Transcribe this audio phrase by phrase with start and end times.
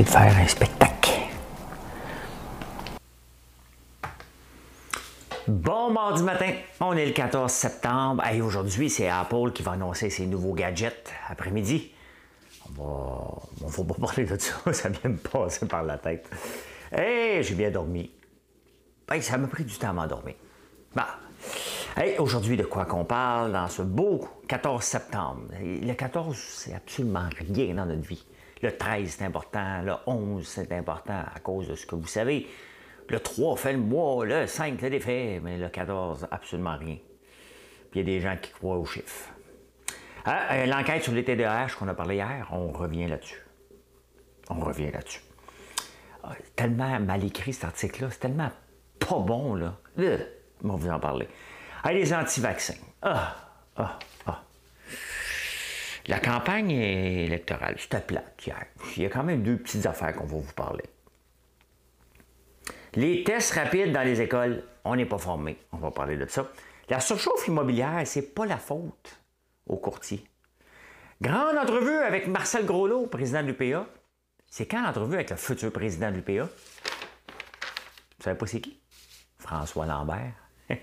[0.00, 1.10] De faire un spectacle.
[5.46, 8.24] Bon mardi matin, on est le 14 septembre.
[8.26, 11.92] et aujourd'hui, c'est Apple qui va annoncer ses nouveaux gadgets après-midi.
[12.78, 13.68] On va.
[13.68, 16.30] Faut pas parler de ça, ça vient me passer par la tête.
[16.90, 18.10] Hé, j'ai bien dormi.
[19.20, 20.36] ça m'a pris du temps à m'endormir.
[20.94, 21.18] Bah.
[21.96, 25.42] Hey, aujourd'hui, de quoi qu'on parle dans ce beau 14 septembre?
[25.60, 28.24] Le 14, c'est absolument rien dans notre vie.
[28.62, 29.82] Le 13, c'est important.
[29.82, 32.46] Le 11, c'est important à cause de ce que vous savez.
[33.08, 34.24] Le 3 fait le mois.
[34.24, 35.40] Le 5, le défait.
[35.42, 36.98] Mais le 14, absolument rien.
[37.90, 39.30] Puis il y a des gens qui croient aux chiffres.
[40.24, 43.42] Ah, euh, l'enquête sur les TDAH qu'on a parlé hier, on revient là-dessus.
[44.48, 45.22] On revient là-dessus.
[46.22, 48.50] Ah, tellement mal écrit cet article-là, c'est tellement
[49.00, 49.76] pas bon, là.
[49.98, 50.18] Euh,
[50.60, 51.28] vous en parler.
[51.82, 52.78] Ah, les anti-vaccins.
[53.02, 53.34] Ah,
[53.76, 54.42] ah, ah.
[56.06, 58.64] La campagne électorale, c'était plate hier.
[58.96, 60.84] Il y a quand même deux petites affaires qu'on va vous parler.
[62.94, 65.56] Les tests rapides dans les écoles, on n'est pas formé.
[65.72, 66.50] On va parler de ça.
[66.88, 69.20] La surchauffe immobilière, c'est pas la faute
[69.66, 70.24] aux courtiers.
[71.20, 73.86] Grande entrevue avec Marcel Groslot, président de l'UPA.
[74.50, 76.44] C'est quand l'entrevue avec le futur président de l'UPA?
[76.44, 78.80] Vous savez pas c'est qui?
[79.38, 80.34] François Lambert.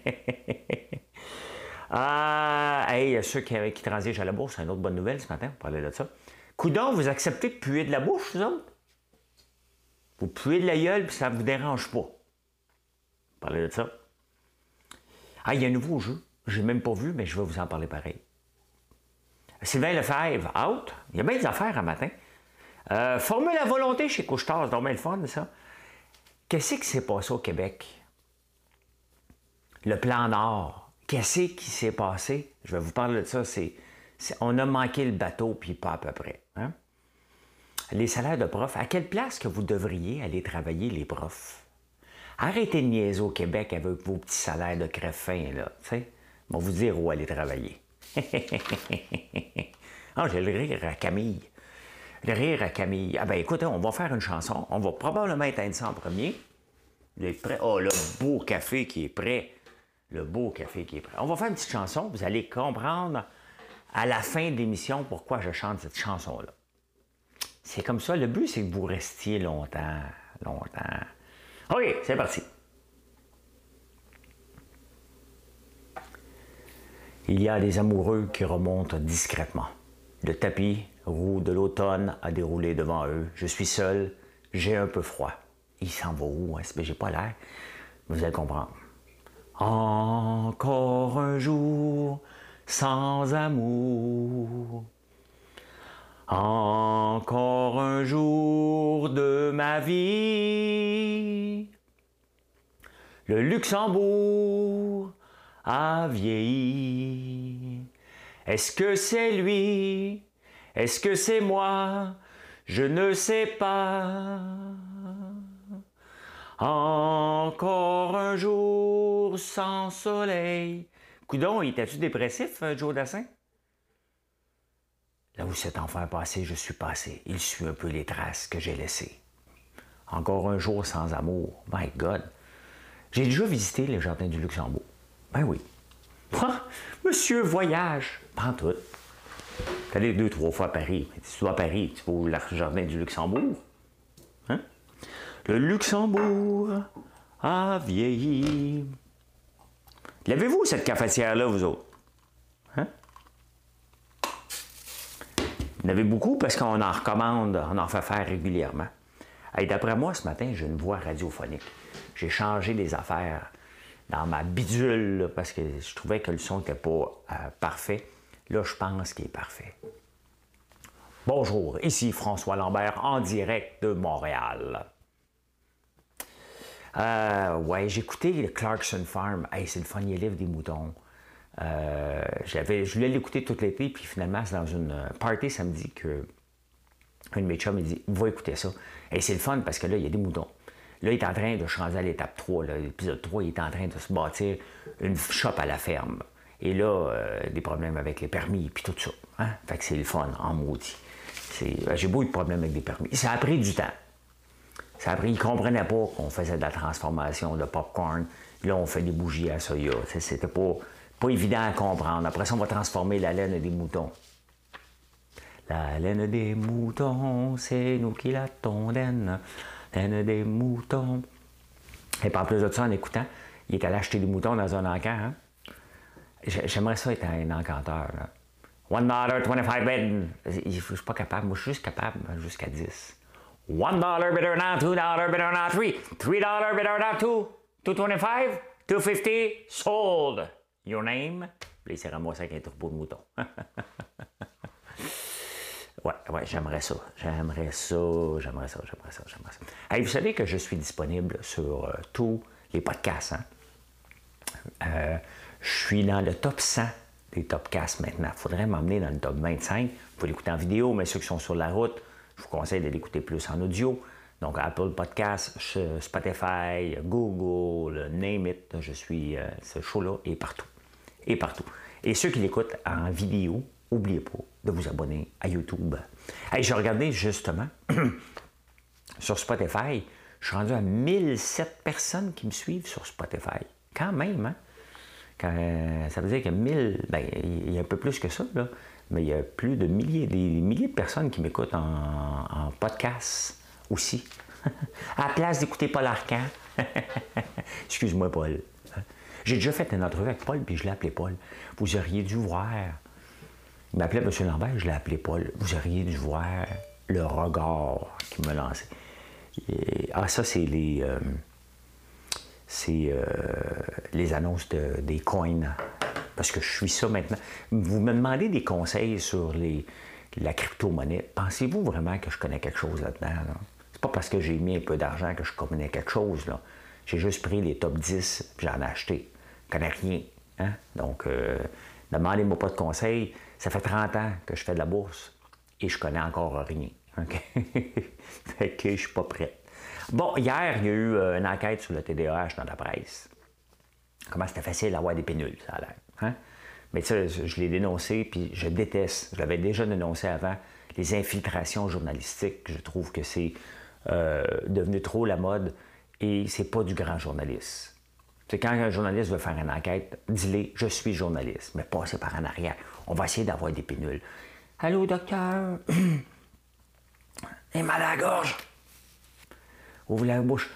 [1.89, 5.51] Ah, hey, ceux qui, transigent à la bourse, c'est une autre bonne nouvelle ce matin,
[5.53, 6.07] on parlait de ça.
[6.55, 8.65] Coudon, vous acceptez de puer de la bouche, vous autres?
[10.19, 11.99] Vous puez de la gueule, puis ça ne vous dérange pas.
[11.99, 13.89] On parlait de ça.
[15.45, 16.21] Ah, il y a un nouveau jeu.
[16.45, 18.19] Je n'ai même pas vu, mais je vais vous en parler pareil.
[19.61, 20.93] Sylvain Lefebvre, out.
[21.13, 22.09] Il y a bien des affaires un matin.
[22.91, 25.47] Euh, Formule la volonté chez Couchetard, c'est bien le fun, ça.
[26.47, 27.85] Qu'est-ce qui s'est passé au Québec?
[29.85, 30.88] Le plan Nord.
[31.09, 32.53] Qu'est-ce qui s'est passé?
[32.63, 33.43] Je vais vous parler de ça.
[33.43, 33.73] C'est,
[34.41, 36.43] on a manqué le bateau, puis pas à peu près.
[36.55, 36.71] Hein?
[37.91, 41.63] Les salaires de profs, à quelle place que vous devriez aller travailler les profs?
[42.37, 45.17] Arrêtez de niaiser au Québec avec vos petits salaires de crève
[45.55, 45.71] là.
[45.81, 46.11] sais?
[46.51, 47.81] On va vous dire où aller travailler.
[50.15, 51.41] ah, j'ai le rire à Camille.
[52.23, 53.17] Le rire à Camille.
[53.17, 54.67] Ah ben écoutez, on va faire une chanson.
[54.69, 56.35] On va probablement éteindre ça en premier.
[57.17, 57.57] Vous êtes prêts?
[57.63, 57.89] Oh, le
[58.21, 59.53] beau café qui est prêt
[60.11, 61.17] le beau café qui est prêt.
[61.19, 63.25] On va faire une petite chanson, vous allez comprendre
[63.93, 66.53] à la fin de l'émission pourquoi je chante cette chanson-là.
[67.63, 70.01] C'est comme ça, le but c'est que vous restiez longtemps,
[70.43, 71.05] longtemps.
[71.71, 72.41] OK, c'est parti.
[77.27, 79.67] Il y a des amoureux qui remontent discrètement.
[80.23, 83.27] Le tapis roux de l'automne a déroulé devant eux.
[83.35, 84.15] Je suis seul,
[84.51, 85.33] j'ai un peu froid.
[85.79, 86.57] Il s'en va où?
[86.57, 86.63] Hein?
[86.77, 87.35] J'ai pas l'air.
[88.07, 88.75] Vous allez comprendre.
[89.59, 92.21] Encore un jour
[92.65, 94.85] sans amour.
[96.29, 101.69] Encore un jour de ma vie.
[103.25, 105.11] Le Luxembourg
[105.65, 107.81] a vieilli.
[108.47, 110.23] Est-ce que c'est lui?
[110.73, 112.15] Est-ce que c'est moi?
[112.65, 114.39] Je ne sais pas.
[116.59, 120.89] Encore un jour sans soleil.
[121.25, 123.23] Coudon, était-tu dépressif, euh, Joe Dassin?
[125.37, 127.21] Là où cet est passé, je suis passé.
[127.25, 129.21] Il suit un peu les traces que j'ai laissées.
[130.11, 131.63] Encore un jour sans amour.
[131.71, 132.23] My God.
[133.13, 134.83] J'ai déjà visité le jardin du Luxembourg.
[135.33, 135.59] Ben oui.
[136.41, 136.65] Ah,
[137.05, 138.19] monsieur voyage.
[138.35, 138.75] Prends tout.
[139.91, 141.09] T'es allé deux, trois fois à Paris.
[141.23, 143.57] Si tu vas à Paris, tu vas au jardin du Luxembourg.
[144.49, 144.59] Hein?
[145.47, 146.69] Le Luxembourg
[147.41, 148.85] a vieilli.
[150.27, 151.85] L'avez-vous, cette cafetière-là, vous autres?
[152.77, 152.87] Hein?
[155.37, 158.87] Vous en avez beaucoup parce qu'on en recommande, on en fait faire régulièrement.
[159.67, 161.63] D'après moi, ce matin, j'ai une voix radiophonique.
[162.15, 163.51] J'ai changé les affaires
[164.09, 166.89] dans ma bidule parce que je trouvais que le son n'était pas
[167.31, 168.07] euh, parfait.
[168.49, 169.75] Là, je pense qu'il est parfait.
[171.27, 174.85] Bonjour, ici François Lambert en direct de Montréal.
[176.97, 179.47] Euh, ouais, j'ai écouté Clarkson Farm.
[179.51, 180.93] Hey, c'est le funny livre des moutons.
[181.61, 186.25] Euh, je voulais l'écouter toute l'été, puis finalement, c'est dans une party samedi que
[187.33, 188.69] un de mes chums, il dit Va écouter ça.
[189.11, 190.47] Et c'est le fun parce que là, il y a des moutons.
[191.01, 192.65] Là, il est en train de changer à l'étape 3.
[192.65, 194.57] L'épisode 3, il est en train de se bâtir
[194.99, 196.19] une shop à la ferme.
[196.61, 199.11] Et là, euh, des problèmes avec les permis, puis tout ça.
[199.37, 199.49] Hein?
[199.65, 200.97] Fait que c'est le fun, en maudit.
[201.95, 203.15] J'ai beaucoup de problèmes avec des permis.
[203.15, 203.91] Ça a pris du temps.
[204.99, 208.25] Ça a pris, ils ne comprenaient pas qu'on faisait de la transformation de popcorn.
[208.65, 209.93] Là, on fait des bougies à soya.
[210.19, 210.75] C'était pas,
[211.17, 212.27] pas évident à comprendre.
[212.27, 214.11] Après ça, on va transformer la laine des moutons.
[215.69, 219.39] La laine des moutons, c'est nous qui la tondenne.
[219.93, 221.23] Laine des moutons.
[222.21, 223.25] Et par plus de ça, en écoutant,
[223.69, 225.09] il est allé acheter des moutons dans un encant.
[225.09, 225.33] Hein?
[226.45, 228.09] J'aimerais ça être un encanteur.
[228.89, 230.27] One dollar, 25 bid.
[230.65, 231.47] Je suis pas capable.
[231.47, 233.18] Moi, je suis juste capable jusqu'à 10.
[233.69, 235.91] One dollar bidder now, two dollar bidder now, three.
[236.17, 237.47] Three dollar bidder now, two.
[237.85, 240.49] Two twenty-five, two fifty, sold.
[240.85, 241.47] Your name?
[241.83, 243.19] Puis il s'est ramassé avec un turbo de mouton.
[246.03, 246.95] ouais, ouais, j'aimerais ça.
[247.15, 247.95] J'aimerais ça,
[248.39, 249.59] j'aimerais ça, j'aimerais ça, j'aimerais ça.
[249.95, 252.41] Hey, vous savez que je suis disponible sur euh, tous
[252.73, 253.33] les podcasts.
[253.33, 253.43] Hein?
[254.87, 255.17] Euh,
[255.61, 256.87] je suis dans le top 100
[257.33, 258.31] des Topcasts maintenant.
[258.33, 259.83] Il faudrait m'emmener dans le top 25.
[259.83, 262.01] Vous pouvez l'écouter en vidéo, mais ceux qui sont sur la route,
[262.39, 264.01] je vous conseille de l'écouter plus en audio.
[264.39, 265.57] Donc, Apple Podcast,
[265.99, 270.65] Spotify, Google, Name It, je suis, euh, ce show-là est partout.
[271.27, 271.65] Et partout.
[272.03, 275.95] Et ceux qui l'écoutent en vidéo, n'oubliez pas de vous abonner à YouTube.
[276.53, 277.67] Hey, j'ai regardé justement
[279.19, 280.01] sur Spotify,
[280.39, 283.59] je suis rendu à 1007 personnes qui me suivent sur Spotify.
[283.93, 284.55] Quand même, hein?
[286.09, 288.69] ça veut dire que 1000, ben, il y a un peu plus que ça, là,
[289.11, 293.59] mais il y a plus de milliers, des milliers de personnes qui m'écoutent en, podcast
[293.89, 294.23] aussi.
[295.17, 296.41] à la place d'écouter Paul Arcan.
[297.85, 298.61] Excuse-moi, Paul.
[299.45, 301.35] J'ai déjà fait une entrevue avec Paul, puis je l'ai appelé Paul.
[301.77, 302.67] Vous auriez dû voir.
[303.93, 304.29] Il m'appelait M.
[304.45, 305.51] Lambert, je l'ai appelé Paul.
[305.55, 306.65] Vous auriez dû voir
[307.07, 308.87] le regard qu'il me lançait.
[310.13, 311.01] ah, ça, c'est les.
[311.01, 311.19] Euh,
[312.67, 313.23] c'est euh,
[314.13, 315.75] les annonces des coins.
[316.39, 317.35] Parce que je suis ça maintenant.
[317.69, 319.85] Vous me demandez des conseils sur les,
[320.37, 321.29] la crypto-monnaie.
[321.35, 323.41] Pensez-vous vraiment que je connais quelque chose là-dedans?
[323.91, 326.47] C'est pas parce que j'ai mis un peu d'argent que je connais quelque chose.
[326.47, 326.61] Là.
[327.05, 329.29] J'ai juste pris les top 10 et j'en ai acheté.
[329.67, 330.21] Je connais rien.
[330.59, 330.71] Hein?
[330.95, 331.57] Donc, euh,
[332.13, 333.33] demandez-moi pas de conseils.
[333.57, 335.35] Ça fait 30 ans que je fais de la bourse
[335.81, 336.87] et je connais encore rien.
[337.17, 337.35] OK?
[338.45, 339.57] fait que je suis pas prêt.
[340.13, 343.27] Bon, hier, il y a eu euh, une enquête sur le TDAH dans la presse.
[344.29, 345.95] Comment c'était facile d'avoir des pénules, ça a l'air.
[346.21, 346.33] Hein?
[346.93, 350.55] Mais ça, je l'ai dénoncé, puis je déteste, je l'avais déjà dénoncé avant,
[350.97, 352.71] les infiltrations journalistiques.
[352.71, 353.53] Je trouve que c'est
[354.09, 355.73] euh, devenu trop la mode
[356.19, 357.95] et c'est pas du grand journaliste.
[358.49, 362.33] C'est quand un journaliste veut faire une enquête, dis-le, je suis journaliste, mais passez par
[362.35, 362.75] en arrière.
[363.05, 364.21] On va essayer d'avoir des pénules.
[364.79, 365.77] Allô, docteur?
[367.75, 368.57] Et mal à la gorge?
[370.07, 370.67] Ouvre la bouche.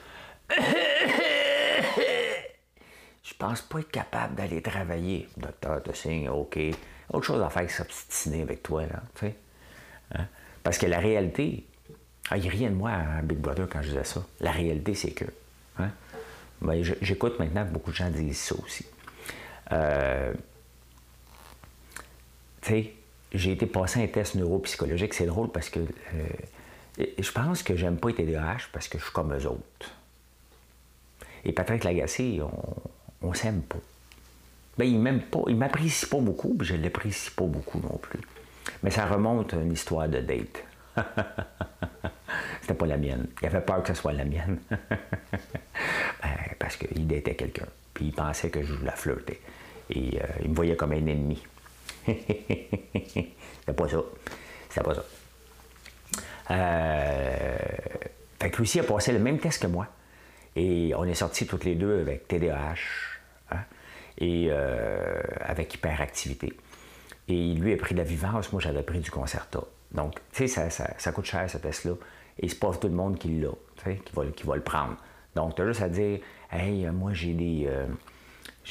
[3.33, 5.27] Je pense pas être capable d'aller travailler.
[5.37, 6.59] Docteur te signe, OK.
[7.11, 9.01] Autre chose à faire que s'obstiner avec toi, là.
[10.15, 10.27] Hein?
[10.61, 11.65] Parce que la réalité,
[12.29, 14.23] ah, il n'y a rien de moi à Big Brother quand je disais ça.
[14.39, 15.25] La réalité, c'est que.
[15.79, 15.89] Hein?
[17.01, 18.85] J'écoute maintenant que beaucoup de gens disent ça aussi.
[19.71, 20.33] Euh,
[22.61, 22.93] tu sais,
[23.33, 25.15] j'ai été passer un test neuropsychologique.
[25.15, 29.03] C'est drôle parce que euh, je pense que j'aime pas les TDAH parce que je
[29.03, 29.91] suis comme eux autres.
[31.43, 32.91] Et Patrick Lagacé, on,
[33.23, 33.79] on s'aime pas.
[34.77, 38.19] Ben, il m'aime pas, il m'apprécie pas beaucoup, puis je l'apprécie pas beaucoup non plus.
[38.81, 40.63] Mais ça remonte à une histoire de date.
[42.61, 43.27] C'était pas la mienne.
[43.41, 44.59] Il avait peur que ce soit la mienne.
[44.69, 47.67] ben, parce qu'il datait quelqu'un.
[47.93, 49.39] Puis il pensait que je la flirtais.
[49.89, 51.43] Et euh, il me voyait comme un ennemi.
[52.05, 54.01] C'était pas ça.
[54.69, 55.05] C'était pas ça.
[56.51, 57.57] Euh,
[58.39, 59.87] fait que Lucie a passé le même test que moi.
[60.55, 63.12] Et on est sortis toutes les deux avec TDAH
[63.51, 63.59] hein,
[64.17, 66.53] et euh, avec hyperactivité.
[67.27, 69.61] Et lui a pris de la vivance, moi j'avais pris du concerta.
[69.91, 71.93] Donc, tu sais, ça, coûte cher ce test-là.
[72.39, 73.49] Et c'est pas tout le monde qui l'a,
[73.83, 74.97] qui va, qui va le prendre.
[75.35, 76.19] Donc, tu as juste à dire,
[76.51, 77.85] hey, moi j'ai des, euh,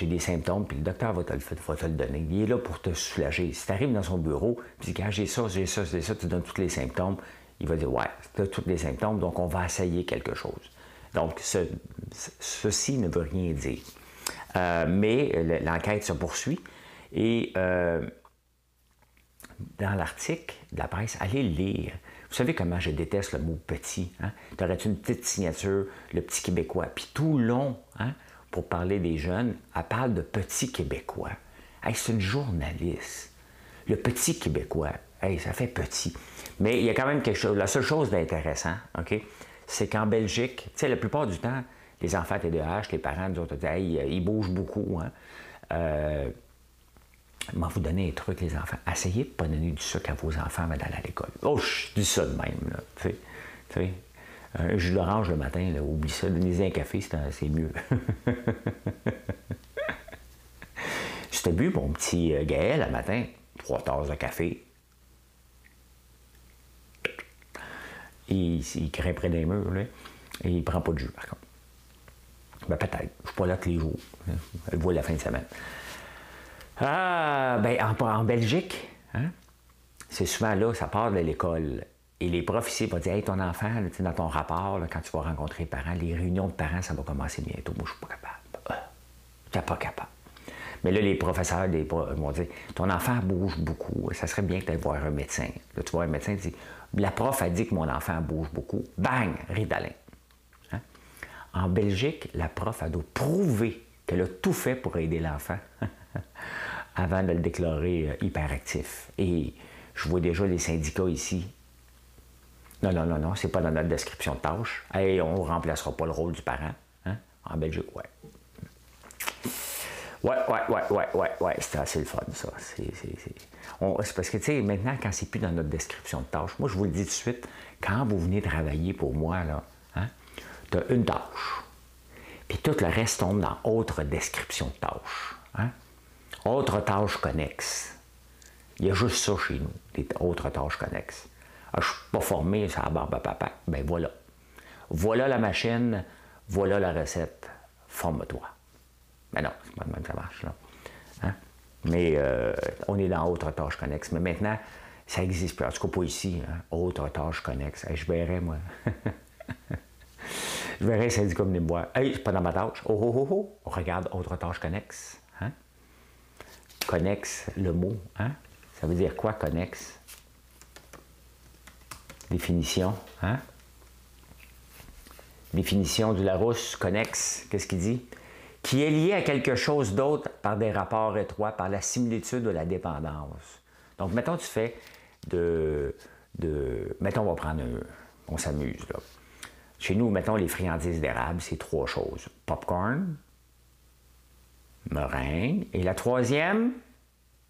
[0.00, 2.26] des symptômes, puis le docteur va te, le, va te le donner.
[2.30, 3.52] Il est là pour te soulager.
[3.52, 6.26] Si tu arrives dans son bureau, puis quand j'ai ça, j'ai ça, j'ai ça, tu
[6.26, 7.16] donnes tous les symptômes,
[7.60, 10.70] il va dire Ouais, tu as tous les symptômes, donc on va essayer quelque chose.
[11.14, 13.82] Donc, ceci ne veut rien dire.
[14.56, 16.60] Euh, mais l'enquête se poursuit
[17.12, 18.06] et euh,
[19.78, 21.92] dans l'article de la presse, allez lire.
[22.28, 24.12] Vous savez comment je déteste le mot petit.
[24.20, 24.32] Hein?
[24.56, 26.86] Tu aurais une petite signature, le petit québécois.
[26.86, 28.14] Puis tout long, hein,
[28.50, 31.32] pour parler des jeunes, elle parle de petit québécois.
[31.94, 33.32] c'est une journaliste.
[33.88, 36.14] Le petit québécois, hey, ça fait petit.
[36.60, 37.56] Mais il y a quand même quelque chose.
[37.56, 39.14] La seule chose d'intéressant, OK,
[39.66, 41.64] c'est qu'en Belgique, tu sais, la plupart du temps,
[42.02, 45.00] les enfants TDAH, les parents, nous autres, ils, bougent beaucoup.
[45.02, 45.10] Hein.
[45.72, 46.28] Euh,
[47.54, 48.76] vous donner un truc, les enfants.
[48.90, 51.30] Essayez de ne pas donner du sucre à vos enfants avant d'aller à l'école.
[51.42, 52.80] Oh, je dis ça de même, là.
[54.54, 56.28] Un jus d'orange le matin, oublie ça.
[56.28, 57.72] Donnez un café, c'est mieux.
[61.30, 63.24] tu bu mon petit euh, Gaël le matin,
[63.58, 64.62] trois tasses de café,
[68.28, 69.82] il, il près des murs, là,
[70.44, 71.42] et il prend pas de jus, par contre.
[72.68, 73.10] Ben, peut-être.
[73.24, 73.96] Je suis pas là tous les jours.
[74.70, 75.44] Elle voit la fin de semaine.
[76.80, 79.30] Ah, ben, en, Belgique, hein,
[80.08, 81.84] c'est souvent là, ça part de l'école.
[82.20, 85.22] Et les profs ici vont dire Hey, ton enfant, dans ton rapport, quand tu vas
[85.22, 87.72] rencontrer les parents, les réunions de parents, ça va commencer bientôt.
[87.76, 88.68] Moi, je suis pas capable.
[88.68, 88.88] Ah,
[89.50, 90.08] tu n'es pas capable.
[90.84, 91.68] Mais là, les professeurs
[92.16, 94.10] vont dire Ton enfant bouge beaucoup.
[94.12, 95.48] Ça serait bien que tu ailles voir un médecin.
[95.76, 96.56] Là, tu vois un médecin, tu dis
[96.94, 98.82] La prof a dit que mon enfant bouge beaucoup.
[98.98, 99.90] Bang Ridalin.
[101.54, 105.58] En Belgique, la prof, a doit prouver qu'elle a tout fait pour aider l'enfant.
[106.96, 109.10] avant de le déclarer euh, hyperactif.
[109.18, 109.54] Et
[109.94, 111.46] je vois déjà les syndicats ici.
[112.82, 114.84] Non, non, non, non, c'est pas dans notre description de tâche.
[114.92, 116.74] Hey, on ne remplacera pas le rôle du parent.
[117.06, 117.16] Hein?
[117.44, 118.02] En Belgique, ouais.
[120.22, 122.48] Ouais, ouais, ouais, ouais, ouais, ouais, c'était assez le fun, ça.
[122.58, 126.68] C'est parce que, tu sais, maintenant, quand c'est plus dans notre description de tâche, moi,
[126.68, 127.48] je vous le dis tout de suite,
[127.80, 129.64] quand vous venez travailler pour moi, là,
[130.72, 131.62] tu as une tâche.
[132.48, 135.36] Puis tout le reste tombe dans autre description de tâche.
[135.54, 135.70] Hein?
[136.44, 137.96] Autres tâches connexes.
[138.78, 141.28] Il y a juste ça chez nous, des autres tâches connexes.
[141.72, 143.52] Ah, je ne suis pas formé ça la barbe à papa.
[143.68, 144.10] Ben voilà.
[144.90, 146.04] Voilà la machine,
[146.48, 147.48] voilà la recette.
[147.88, 148.42] Forme-toi.
[149.32, 150.54] Ben non, c'est pas de même que ça marche, là.
[151.22, 151.34] Hein?
[151.84, 152.54] Mais euh,
[152.88, 154.12] on est dans autres tâches connexes.
[154.12, 154.58] Mais maintenant,
[155.06, 155.66] ça existe plus.
[155.66, 156.42] En tout cas, pas ici.
[156.46, 156.56] Hein?
[156.70, 157.86] Autres tâches connexes.
[157.92, 158.56] je verrais, moi.
[160.80, 161.88] je verrais ça dit comme des bois.
[161.94, 162.82] Hey, c'est pas dans ma tâche.
[162.86, 163.58] Oh, oh, oh, oh.
[163.64, 165.22] On regarde autres tâches connexes
[166.86, 167.96] connexe, le mot.
[168.18, 168.32] Hein?
[168.74, 169.98] Ça veut dire quoi, connexe?
[172.30, 172.94] Définition.
[173.22, 173.38] Hein?
[175.54, 178.04] Définition du Larousse, connexe, qu'est-ce qu'il dit?
[178.62, 182.52] Qui est lié à quelque chose d'autre par des rapports étroits, par la similitude ou
[182.52, 183.60] la dépendance.
[183.98, 184.76] Donc, mettons, tu fais
[185.28, 185.94] de.
[186.38, 187.80] de mettons, on va prendre un.
[188.28, 189.00] On s'amuse, là.
[189.82, 192.28] Chez nous, mettons, les friandises d'érable, c'est trois choses.
[192.46, 193.16] Popcorn,
[194.88, 195.66] meringue.
[195.72, 196.74] Et la troisième,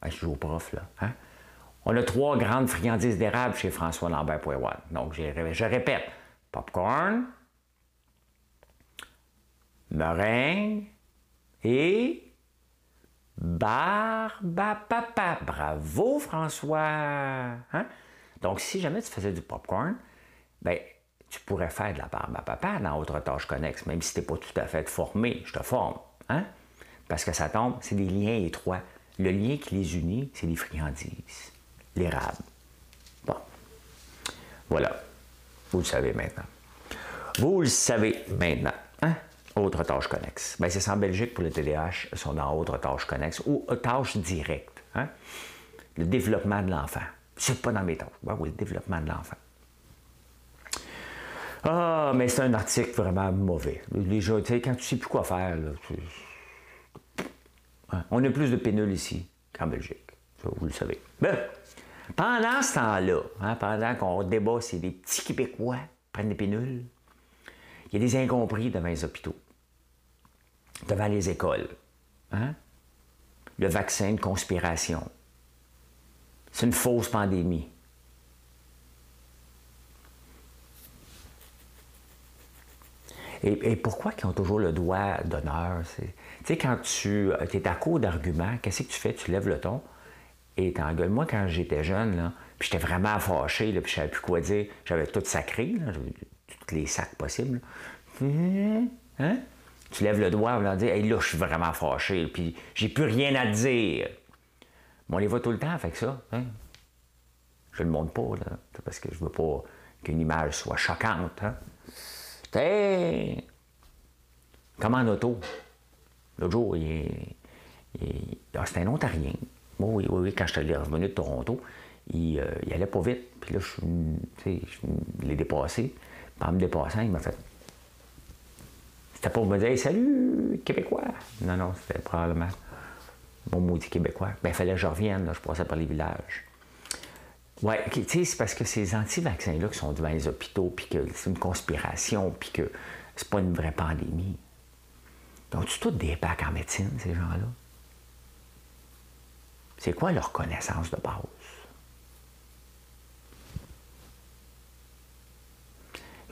[0.01, 0.89] ben, je joue au prof, là.
[1.03, 1.13] Hein?
[1.85, 4.41] On a trois grandes friandises d'érable chez François Lambert.
[4.91, 6.11] Donc, je répète,
[6.51, 7.27] popcorn,
[9.91, 10.87] meringue
[11.63, 12.33] et
[13.37, 15.41] barbapapa.
[15.45, 17.59] Bravo, François!
[17.75, 17.87] Hein?
[18.41, 19.97] Donc, si jamais tu faisais du popcorn,
[20.63, 20.79] ben,
[21.33, 24.21] tu pourrais faire de la barbe à papa dans autre tâche connexe, même si tu
[24.21, 25.97] n'es pas tout à fait formé, je te forme.
[26.29, 26.45] Hein?
[27.09, 28.81] Parce que ça tombe, c'est des liens étroits.
[29.19, 31.53] Le lien qui les unit, c'est les friandises,
[31.97, 32.37] l'érable.
[33.25, 33.37] Bon.
[34.69, 34.95] Voilà.
[35.71, 36.45] Vous le savez maintenant.
[37.39, 38.75] Vous le savez maintenant.
[39.01, 39.15] Hein?
[39.57, 40.57] Autre tâche connexe.
[40.61, 44.19] Bien, c'est en Belgique pour le TDAH, ils sont dans autre tâche connexe ou tâche
[44.19, 44.83] directe.
[44.95, 45.09] Hein?
[45.97, 47.01] Le développement de l'enfant.
[47.39, 48.09] C'est pas dans mes tâches.
[48.23, 49.37] Ben oui, le développement de l'enfant.
[51.65, 53.83] Ah, mais c'est un article vraiment mauvais.
[53.95, 55.71] Les gens, tu quand tu sais plus quoi faire, là,
[58.11, 60.13] on a plus de pénules ici qu'en Belgique.
[60.43, 61.01] vous le savez.
[61.21, 61.37] Ben,
[62.17, 65.79] pendant ce temps-là, hein, pendant qu'on débat si des petits Québécois
[66.13, 66.85] prennent des pénules,
[67.87, 69.37] il y a des incompris devant les hôpitaux,
[70.89, 71.69] devant les écoles.
[72.33, 72.55] Hein?
[73.59, 75.09] Le vaccin de conspiration.
[76.51, 77.72] C'est une fausse pandémie.
[83.45, 85.81] Et, pourquoi ils ont toujours le droit d'honneur?
[85.97, 86.05] Tu
[86.45, 89.15] sais, quand tu euh, es à court d'arguments, qu'est-ce que tu fais?
[89.15, 89.83] Tu lèves le ton
[90.57, 91.09] et t'engueules.
[91.09, 94.67] Moi, quand j'étais jeune, là, puis j'étais vraiment fâché, puis je savais plus quoi dire,
[94.85, 95.75] j'avais tout sacré,
[96.67, 97.61] tous les sacs possibles.
[98.21, 99.39] Hein?
[99.91, 103.05] Tu lèves le doigt en dire Hey, là, je suis vraiment fâché, puis j'ai plus
[103.05, 104.09] rien à dire.
[105.09, 106.23] Mais on les voit tout le temps, avec ça.
[106.31, 106.45] Hein?
[107.73, 109.65] Je le montre pas, là, parce que je veux pas
[110.05, 111.43] qu'une image soit choquante.
[111.43, 111.57] Hein?
[112.55, 113.45] Hey!
[114.79, 115.39] Comme en auto.
[116.39, 117.11] L'autre jour, il,
[118.01, 119.33] il, ah, c'était un Ontarien.
[119.79, 121.61] Oui, oui, oui, quand je suis revenu de Toronto,
[122.13, 123.23] il, euh, il, allait pas vite.
[123.41, 123.81] Puis là, je,
[124.45, 125.95] je l'ai dépassé.
[126.39, 127.37] Puis en me dépassant, il m'a fait.
[129.15, 131.05] C'était pour me dire Salut, Québécois!
[131.43, 132.49] Non, non, c'était probablement
[133.51, 134.31] mon maudit Québécois.
[134.43, 136.45] Ben, il fallait que je revienne, là, je passais par les villages.
[137.63, 141.07] Oui, tu sais, c'est parce que ces anti-vaccins-là qui sont devant les hôpitaux, puis que
[141.15, 142.73] c'est une conspiration, puis que
[143.15, 144.37] c'est pas une vraie pandémie.
[145.53, 147.47] Donc, tu tous des packs en médecine, ces gens-là?
[149.79, 151.23] C'est quoi leur connaissance de base?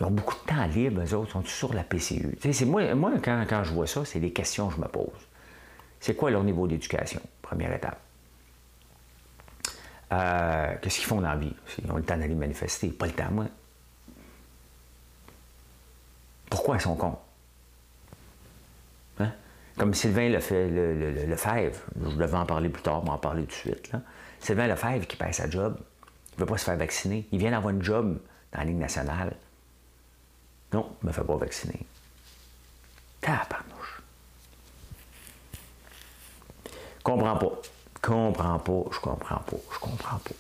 [0.01, 2.39] Ils ont beaucoup de temps libre, eux autres, sont sur la PCU.
[2.65, 5.09] Moi, moi quand, quand, je vois ça, c'est des questions que je me pose.
[6.01, 7.21] C'est quoi leur niveau d'éducation?
[7.43, 8.01] Première étape.
[10.13, 11.55] Euh, qu'est-ce qu'ils font dans la vie?
[11.83, 12.89] Ils ont le temps d'aller manifester.
[12.89, 13.47] Pas le temps, moi.
[16.51, 17.17] Pourquoi ils sont cons?
[19.21, 19.33] Hein?
[19.79, 23.43] Comme Sylvain le, fait, le, Lefebvre, je devais en parler plus tard, mais en parler
[23.45, 23.93] tout de suite.
[23.93, 24.01] Là.
[24.41, 27.29] Sylvain Lefebvre qui perd sa job, il ne veut pas se faire vacciner.
[27.31, 28.19] Il vient d'avoir une job
[28.53, 29.37] dans la Ligue nationale.
[30.73, 31.87] Non, il ne me fait pas vacciner.
[33.21, 34.03] Tabarnouche.
[37.05, 37.63] Comprends pas.
[38.03, 40.31] Comprends pas, je comprends pas, je comprends pas.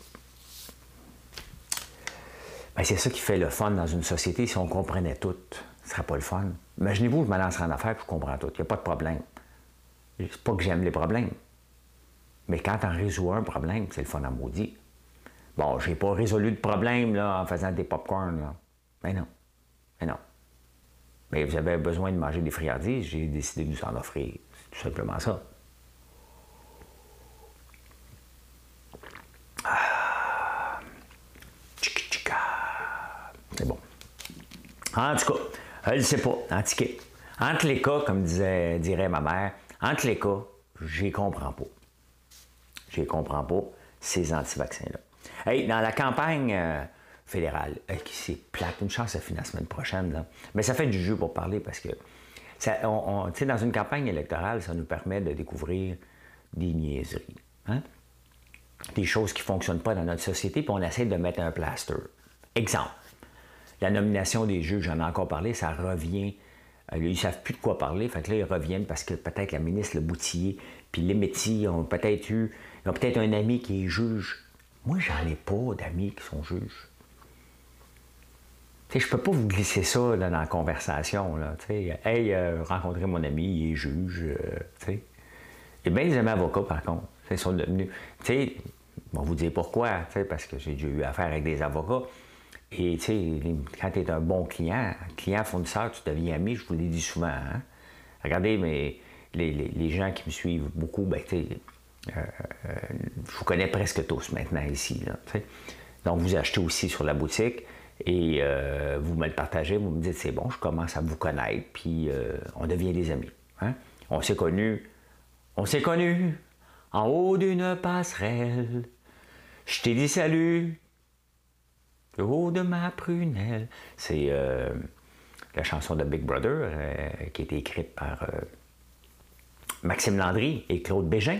[2.77, 4.47] Ben, c'est ça qui fait le fun dans une société.
[4.47, 5.37] Si on comprenait tout,
[5.85, 6.47] ce serait pas le fun.
[6.79, 8.51] Imaginez-vous, je me lancerai en affaires et je comprends tout.
[8.55, 9.21] Il n'y a pas de problème.
[10.19, 11.31] C'est pas que j'aime les problèmes.
[12.49, 14.77] Mais quand on résout un problème, c'est le fun à maudit.
[15.57, 18.55] Bon, j'ai pas résolu de problème là, en faisant des pop-corn.
[19.05, 19.27] Mais non.
[20.01, 20.17] Mais non.
[21.31, 24.33] Mais vous avez besoin de manger des friandises, j'ai décidé de vous en offrir.
[24.53, 25.43] C'est tout simplement ça.
[33.57, 33.79] C'est bon.
[35.01, 35.39] En tout cas,
[35.87, 36.37] je ne sais pas.
[36.51, 36.85] En tout cas,
[37.41, 40.45] entre les cas, comme disait, dirait ma mère, entre les cas,
[40.79, 41.65] je ne comprends pas.
[42.91, 43.63] Je ne comprends pas
[43.99, 45.51] ces anti-vaccins-là.
[45.51, 46.85] Hey, dans la campagne euh,
[47.25, 50.27] fédérale, qui c'est plate, une chance à finir la semaine prochaine, là.
[50.55, 51.89] mais ça fait du jeu pour parler parce que
[52.59, 55.97] ça, on, dans une campagne électorale, ça nous permet de découvrir
[56.55, 57.37] des niaiseries.
[57.69, 57.83] Hein?
[58.95, 61.53] Des choses qui ne fonctionnent pas dans notre société, puis on essaie de mettre un
[61.53, 61.95] plaster.
[62.55, 62.91] Exemple,
[63.81, 66.37] la nomination des juges, j'en ai encore parlé, ça revient.
[66.93, 69.15] Euh, ils ne savent plus de quoi parler, fait que là, ils reviennent parce que
[69.15, 70.59] peut-être la ministre Le Boutier,
[70.93, 72.51] puis les métiers ont peut-être eu,
[72.85, 74.45] ils ont peut-être un ami qui est juge.
[74.87, 76.89] Moi, j'en ai pas d'amis qui sont juges.
[78.93, 81.37] Je ne peux pas vous glisser ça dans la conversation.
[81.37, 82.65] Là, hey, euh,
[83.07, 84.25] mon ami, il est juge.
[84.25, 84.97] Euh,
[85.85, 87.05] Et bien, les amis avocats, par contre.
[87.31, 87.89] Ils sont devenus.
[88.25, 88.57] sais,
[89.15, 92.05] on vous dire pourquoi, parce que j'ai eu affaire avec des avocats.
[92.73, 93.41] Et tu sais,
[93.81, 97.01] quand tu es un bon client, client fournisseur, tu deviens ami, je vous l'ai dit
[97.01, 97.27] souvent.
[97.27, 97.63] Hein.
[98.23, 98.97] Regardez, mais
[99.35, 102.21] les, gens qui me suivent beaucoup, ben, tu euh,
[102.67, 102.75] euh,
[103.29, 105.03] je vous connais presque tous maintenant ici.
[105.05, 105.17] Là,
[106.05, 107.65] Donc, vous achetez aussi sur la boutique
[108.07, 111.17] et euh, vous me le partagez, vous me dites c'est bon, je commence à vous
[111.17, 112.09] connaître, puis
[112.57, 113.31] on devient des amis.
[113.61, 113.75] Hein.
[114.09, 114.89] On s'est connus,
[115.57, 116.39] on s'est connus
[116.93, 118.85] en haut d'une passerelle.
[119.67, 120.80] Je t'ai dit salut,
[122.21, 123.69] le haut de ma prunelle.
[123.97, 124.69] C'est euh,
[125.55, 128.41] la chanson de Big Brother euh, qui a été écrite par euh,
[129.83, 131.39] Maxime Landry et Claude Bégin,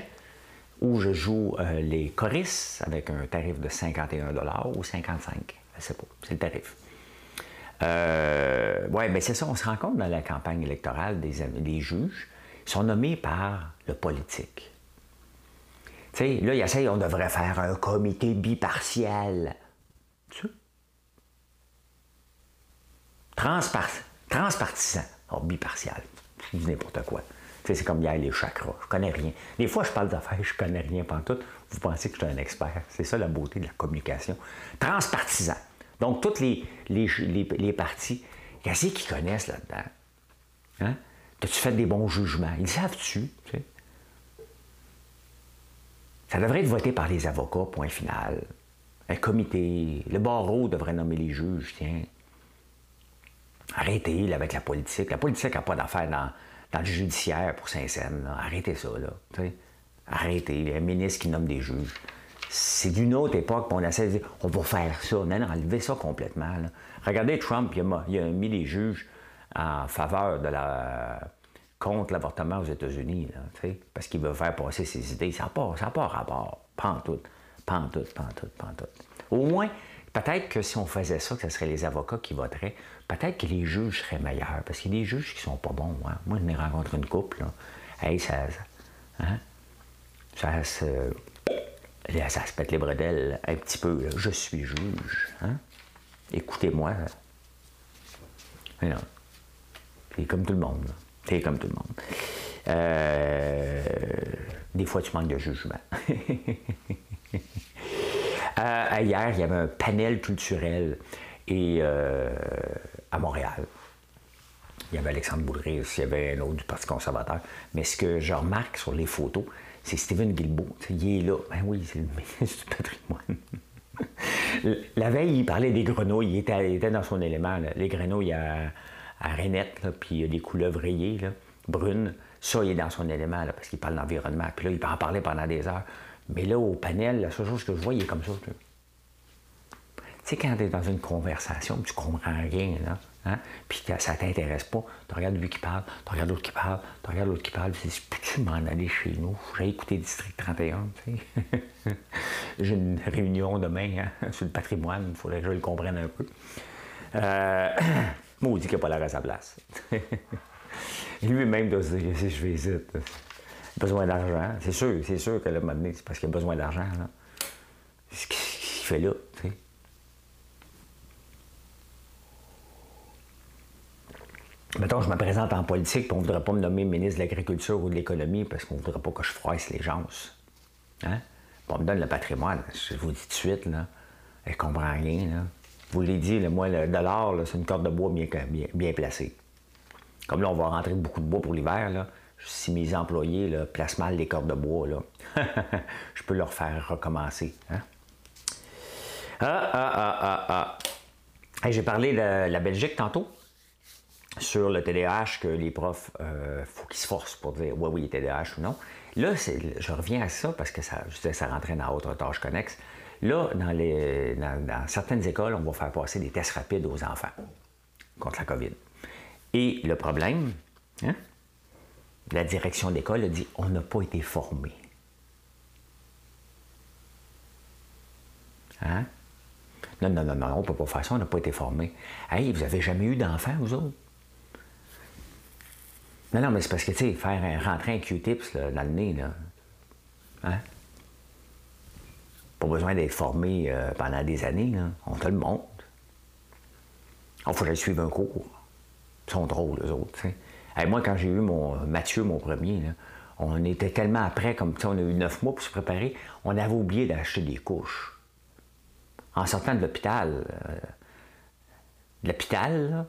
[0.81, 4.33] où je joue les choristes avec un tarif de 51
[4.75, 6.75] ou 55 Je sais pas, c'est le tarif.
[8.91, 12.29] oui, bien c'est ça, on se rend compte dans la campagne électorale des, des juges,
[12.67, 14.73] ils sont nommés par le politique.
[16.15, 19.55] Tu sais, là, ils essayent, on devrait faire un comité bipartial.
[20.31, 20.53] Tu sais?
[24.29, 25.03] Transpartisan.
[25.31, 26.03] Oh, bipartial.
[26.53, 27.23] Dis n'importe quoi.
[27.65, 28.75] C'est comme hier les chakras.
[28.83, 29.33] Je connais rien.
[29.59, 31.39] Des fois, je parle d'affaires, je connais rien tout.
[31.71, 32.83] Vous pensez que je suis un expert.
[32.89, 34.37] C'est ça la beauté de la communication.
[34.79, 35.55] Transpartisan.
[36.01, 37.07] Donc, tous les, les,
[37.59, 38.25] les, partis,
[38.63, 39.89] qu'est-ce qu'ils connaissent là-dedans?
[40.81, 40.95] Hein?
[41.43, 42.55] As-tu fait des bons jugements?
[42.59, 43.31] Ils savent-tu?
[46.29, 48.43] Ça devrait être voté par les avocats, point final.
[49.09, 50.05] Un comité.
[50.11, 52.03] Le barreau devrait nommer les juges, tiens.
[53.75, 55.11] Arrêtez avec la politique.
[55.11, 58.27] La politique n'a pas d'affaire dans, le judiciaire pour Saint-Saëns.
[58.39, 58.89] Arrêtez ça.
[58.99, 59.45] Là,
[60.07, 60.65] Arrêtez.
[60.65, 61.95] Les ministre qui nomme des juges.
[62.49, 65.17] C'est d'une autre époque, on essaie de dire on va faire ça.
[65.17, 66.53] Non, non, enlevez ça complètement.
[67.07, 69.09] Regardez Trump, il a, il a, mis les juges
[69.55, 71.21] en faveur de la
[71.81, 73.29] contre l'avortement aux États-Unis,
[73.93, 75.33] parce qu'il veut faire passer ses idées.
[75.33, 76.61] Ça n'a pas, ça pas rapport.
[76.77, 77.21] Pas tout.
[77.65, 78.85] Pas tout, pas tout, pas tout.
[79.31, 79.69] Au moins,
[80.13, 82.75] peut-être que si on faisait ça, que ce serait les avocats qui voteraient,
[83.11, 84.63] peut-être que les juges seraient meilleurs.
[84.65, 85.97] Parce qu'il y a des juges qui sont pas bons.
[86.07, 86.19] Hein.
[86.27, 87.41] Moi, je n'ai rencontré une couple.
[87.41, 87.53] Là.
[88.03, 88.47] Hey, ça,
[89.19, 89.39] hein?
[90.37, 90.87] ça, se,
[92.29, 94.09] ça se pète les bredelles un petit peu.
[94.17, 95.29] Je suis juge.
[95.43, 95.57] Hein?
[96.33, 96.93] Écoutez-moi.
[100.17, 100.87] C'est comme tout le monde.
[101.25, 102.01] C'est comme tout le monde.
[102.69, 103.83] Euh,
[104.75, 105.81] des fois, tu manques de jugement.
[109.03, 110.99] hier, il y avait un panel culturel
[111.49, 112.31] et, euh,
[113.11, 113.67] à Montréal.
[114.93, 117.41] Il y avait Alexandre Boulris, il y avait un autre du Parti conservateur.
[117.75, 119.45] Mais ce que je remarque sur les photos,
[119.83, 120.77] c'est Stephen Guilbeault.
[120.89, 121.37] Il est là.
[121.51, 122.07] Ben oui, c'est le
[122.41, 123.37] ministre du patrimoine.
[124.97, 126.31] La veille, il parlait des grenouilles.
[126.31, 127.59] Il était, dans son élément.
[127.77, 128.73] Les grenouilles à,
[129.21, 131.21] à Renette, puis des couleuvres rayées,
[131.69, 132.15] brunes.
[132.41, 134.47] Ça, il est dans son élément, parce qu'il parle d'environnement.
[134.57, 135.83] Puis là, il en parler pendant des heures.
[136.35, 138.33] Mais là, au panel, la seule chose que je vois, il est comme ça.
[140.31, 143.39] Sais, quand tu es dans une conversation, tu comprends rien, là, hein?
[143.69, 147.11] puis ça t'intéresse pas, tu regardes lui qui parle, tu regardes l'autre qui parle, tu
[147.11, 149.37] regardes l'autre qui parle, tu dis, peux-tu m'en aller chez nous?
[149.59, 151.97] J'ai écouté District 31, tu sais.
[152.61, 156.09] J'ai une réunion demain hein, sur le patrimoine, il faudrait que je le comprenne un
[156.09, 156.27] peu.
[157.17, 157.69] Euh...
[158.41, 159.57] Maudit qu'il n'y a pas la reste à place.
[161.23, 162.71] Lui-même doit se dire, si je vais ici,
[163.77, 164.55] besoin d'argent.
[164.61, 166.87] C'est sûr, c'est sûr que moment donné, c'est parce qu'il a besoin d'argent.
[168.11, 168.37] Ce qu'il
[168.87, 169.55] fait là, tu sais.
[174.79, 177.25] Mettons, je me présente en politique, puis on ne voudrait pas me nommer ministre de
[177.25, 180.05] l'Agriculture ou de l'Économie parce qu'on ne voudrait pas que je froisse les gens.
[181.03, 181.19] Hein?
[181.69, 182.63] On me donne le patrimoine.
[182.73, 183.87] Je vous dis tout de suite, là,
[184.45, 185.27] elle comprend rien.
[185.27, 185.43] Là.
[185.91, 189.37] vous l'ai dit, moi, le dollar, c'est une corde de bois bien, bien, bien placée.
[190.29, 192.07] Comme là, on va rentrer beaucoup de bois pour l'hiver,
[192.39, 195.03] si mes employés placent mal les cordes de bois, là,
[196.15, 197.55] je peux leur faire recommencer.
[197.71, 197.81] Hein?
[199.41, 200.79] Ah, ah, ah, ah,
[201.63, 201.71] ah.
[201.71, 203.29] J'ai parlé de la Belgique tantôt,
[204.39, 208.09] sur le TDAH, que les profs, euh, faut qu'ils se forcent pour dire oui, oui,
[208.09, 208.77] TDAH ou non.
[209.17, 212.79] Là, je reviens à ça parce que ça, ça rentrait dans autre tâche connexe.
[213.23, 217.29] Là, dans, les, dans certaines écoles, on va faire passer des tests rapides aux enfants
[218.19, 218.71] contre la COVID.
[219.53, 220.53] Et le problème,
[221.03, 221.15] hein,
[222.33, 224.73] la direction d'école a dit on n'a pas été formé.
[228.83, 229.05] Hein?
[230.01, 231.93] Non, non, non, non, on ne peut pas faire ça, on n'a pas été formé.
[232.31, 233.93] Hey, vous avez jamais eu d'enfants, vous autres?
[236.33, 239.13] Non, non, mais c'est parce que, tu sais, faire rentrer un Q-tips dans le nez,
[239.15, 239.31] là.
[240.45, 240.59] Hein?
[242.59, 244.91] Pas besoin d'être formé euh, pendant des années, là.
[245.07, 245.65] On te le montre.
[247.47, 248.47] Il faut que suivre un cours.
[249.27, 250.27] Ils sont drôles, eux autres,
[250.87, 252.83] moi, quand j'ai eu mon Mathieu, mon premier,
[253.39, 256.15] on était tellement après, comme on a eu neuf mois pour se préparer,
[256.45, 258.19] on avait oublié d'acheter des couches.
[259.35, 260.79] En sortant de l'hôpital, euh,
[262.23, 263.07] de l'hôpital,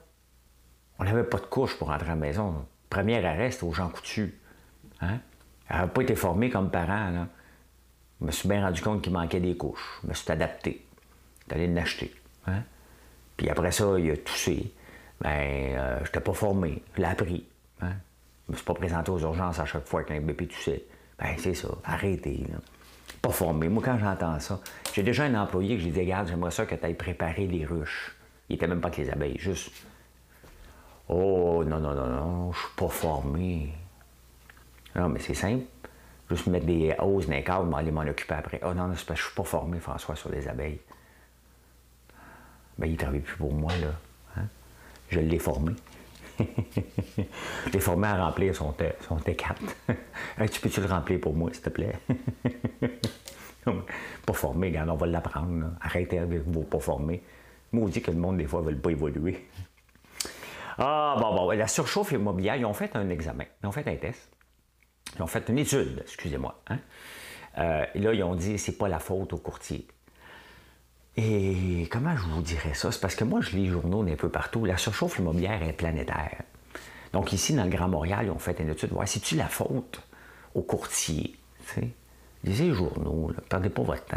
[0.98, 2.66] on n'avait pas de couches pour rentrer à la maison.
[2.92, 4.34] Premier arrêt, aux gens coutus.
[5.00, 5.18] Hein?
[5.70, 7.08] Elle n'avait pas été formé comme parent.
[7.08, 7.26] Là.
[8.20, 10.00] Je me suis bien rendu compte qu'il manquait des couches.
[10.02, 10.84] Je me suis adapté.
[11.48, 12.12] J'allais l'acheter.
[12.46, 12.62] Hein?
[13.38, 14.74] Puis après ça, il a toussé.
[15.22, 16.82] Ben, euh, je n'étais pas formé.
[16.94, 17.46] Je l'ai appris.
[17.80, 17.94] Hein?
[18.46, 20.84] Je me suis pas présenté aux urgences à chaque fois qu'un bébé toussait.
[21.18, 21.68] Ben, c'est ça.
[21.84, 22.44] Arrêtez.
[23.22, 23.70] Pas formé.
[23.70, 24.60] Moi, quand j'entends ça,
[24.92, 27.64] j'ai déjà un employé que j'ai dit, regarde, j'aimerais ça que tu ailles préparer les
[27.64, 28.14] ruches.
[28.50, 29.70] Il était même pas que les abeilles, juste.
[31.14, 33.70] Oh, non, non, non, non, je suis pas formé.
[34.96, 35.64] Non, mais c'est simple.
[36.30, 38.60] Juste mettre des hausses dans les cadres, aller m'en occuper après.
[38.64, 40.80] Oh non, non c'est parce que je suis pas formé, François, sur les abeilles.
[42.78, 43.88] Ben, il travaille plus pour moi, là.
[44.38, 44.46] Hein?
[45.10, 45.72] Je l'ai formé.
[47.74, 48.74] Les formé à remplir son,
[49.06, 49.56] son T4.
[50.50, 51.92] tu peux-tu le remplir pour moi, s'il te plaît?
[54.26, 55.66] pas formé, regarde, on va l'apprendre.
[55.82, 57.22] Arrêtez avec vos pas formés.
[57.70, 59.46] dit que le monde, des fois, ne veut pas évoluer.
[60.78, 63.96] Ah, bon, bon, la surchauffe immobilière, ils ont fait un examen, ils ont fait un
[63.96, 64.30] test.
[65.16, 66.60] Ils ont fait une étude, excusez-moi.
[66.68, 66.78] Hein?
[67.58, 69.86] Euh, et là, ils ont dit c'est pas la faute au courtier.
[71.16, 72.90] Et comment je vous dirais ça?
[72.90, 74.64] C'est parce que moi, je lis les journaux d'un peu partout.
[74.64, 76.42] La surchauffe immobilière est planétaire.
[77.12, 78.90] Donc ici, dans le Grand Montréal, ils ont fait une étude.
[78.90, 80.00] voir si tu la faute
[80.54, 81.36] aux courtiers?
[82.44, 84.16] Lisez les journaux, ne perdez pas votre temps.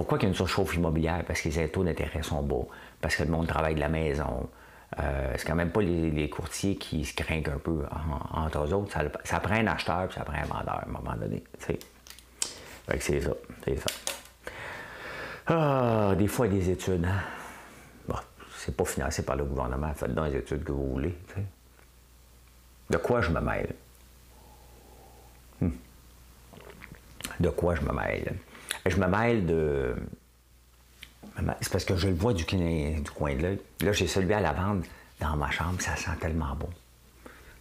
[0.00, 1.22] Pourquoi il y a une surchauffe immobilière?
[1.26, 2.64] Parce que les taux d'intérêt sont bas,
[3.02, 4.48] parce que le monde travaille de la maison.
[4.98, 7.84] Euh, c'est quand même pas les, courtiers qui se craignent un peu
[8.32, 8.96] entre eux autres.
[9.24, 11.44] Ça, prend un acheteur puis ça prend un vendeur à un moment donné.
[11.58, 13.30] c'est ça.
[13.62, 13.90] C'est ça.
[15.48, 17.04] Ah, des fois, des études.
[17.04, 17.20] Hein?
[18.08, 18.16] Bon,
[18.56, 19.92] c'est pas financé par le gouvernement.
[19.92, 21.14] Faites dans les études que vous voulez.
[22.88, 23.74] De quoi je me mêle?
[25.60, 25.72] Hmm.
[27.38, 28.34] De quoi je me mêle?
[28.86, 29.94] Je me mêle de.
[31.60, 33.60] C'est parce que je le vois du, du coin de l'œil.
[33.80, 34.54] Là, j'ai celui à la
[35.20, 35.80] dans ma chambre.
[35.80, 36.68] Ça sent tellement bon.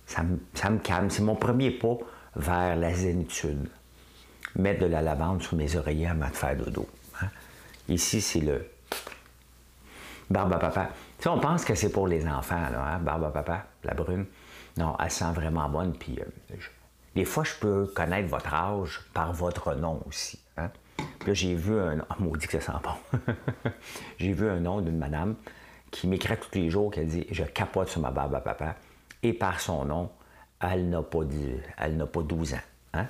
[0.06, 1.10] Ça me, ça me calme.
[1.10, 1.98] C'est mon premier pas
[2.36, 3.70] vers la zénitude.
[4.56, 6.88] Mettre de la lavande sur mes oreillers à de faire dodo.
[7.88, 8.70] Ici, c'est le
[10.30, 10.90] barbe à papa.
[11.18, 13.00] Tu sais, on pense que c'est pour les enfants, là, hein?
[13.00, 14.26] barbe à papa, la brune.
[14.78, 15.94] Non, elle sent vraiment bonne.
[15.94, 16.56] Puis, euh,
[17.16, 20.40] des fois, je peux connaître votre âge par votre nom aussi.
[21.22, 21.26] Hein?
[21.28, 22.00] là, j'ai vu un.
[22.10, 23.34] Ah, maudit que ça sent bon.
[24.18, 25.36] j'ai vu un nom d'une madame
[25.92, 28.76] qui m'écrit tous les jours, qui dit Je capote sur ma barbe à papa.
[29.24, 30.10] Et par son nom,
[30.62, 31.20] elle n'a pas,
[31.78, 32.58] elle n'a pas 12 ans.
[32.94, 33.08] Hein?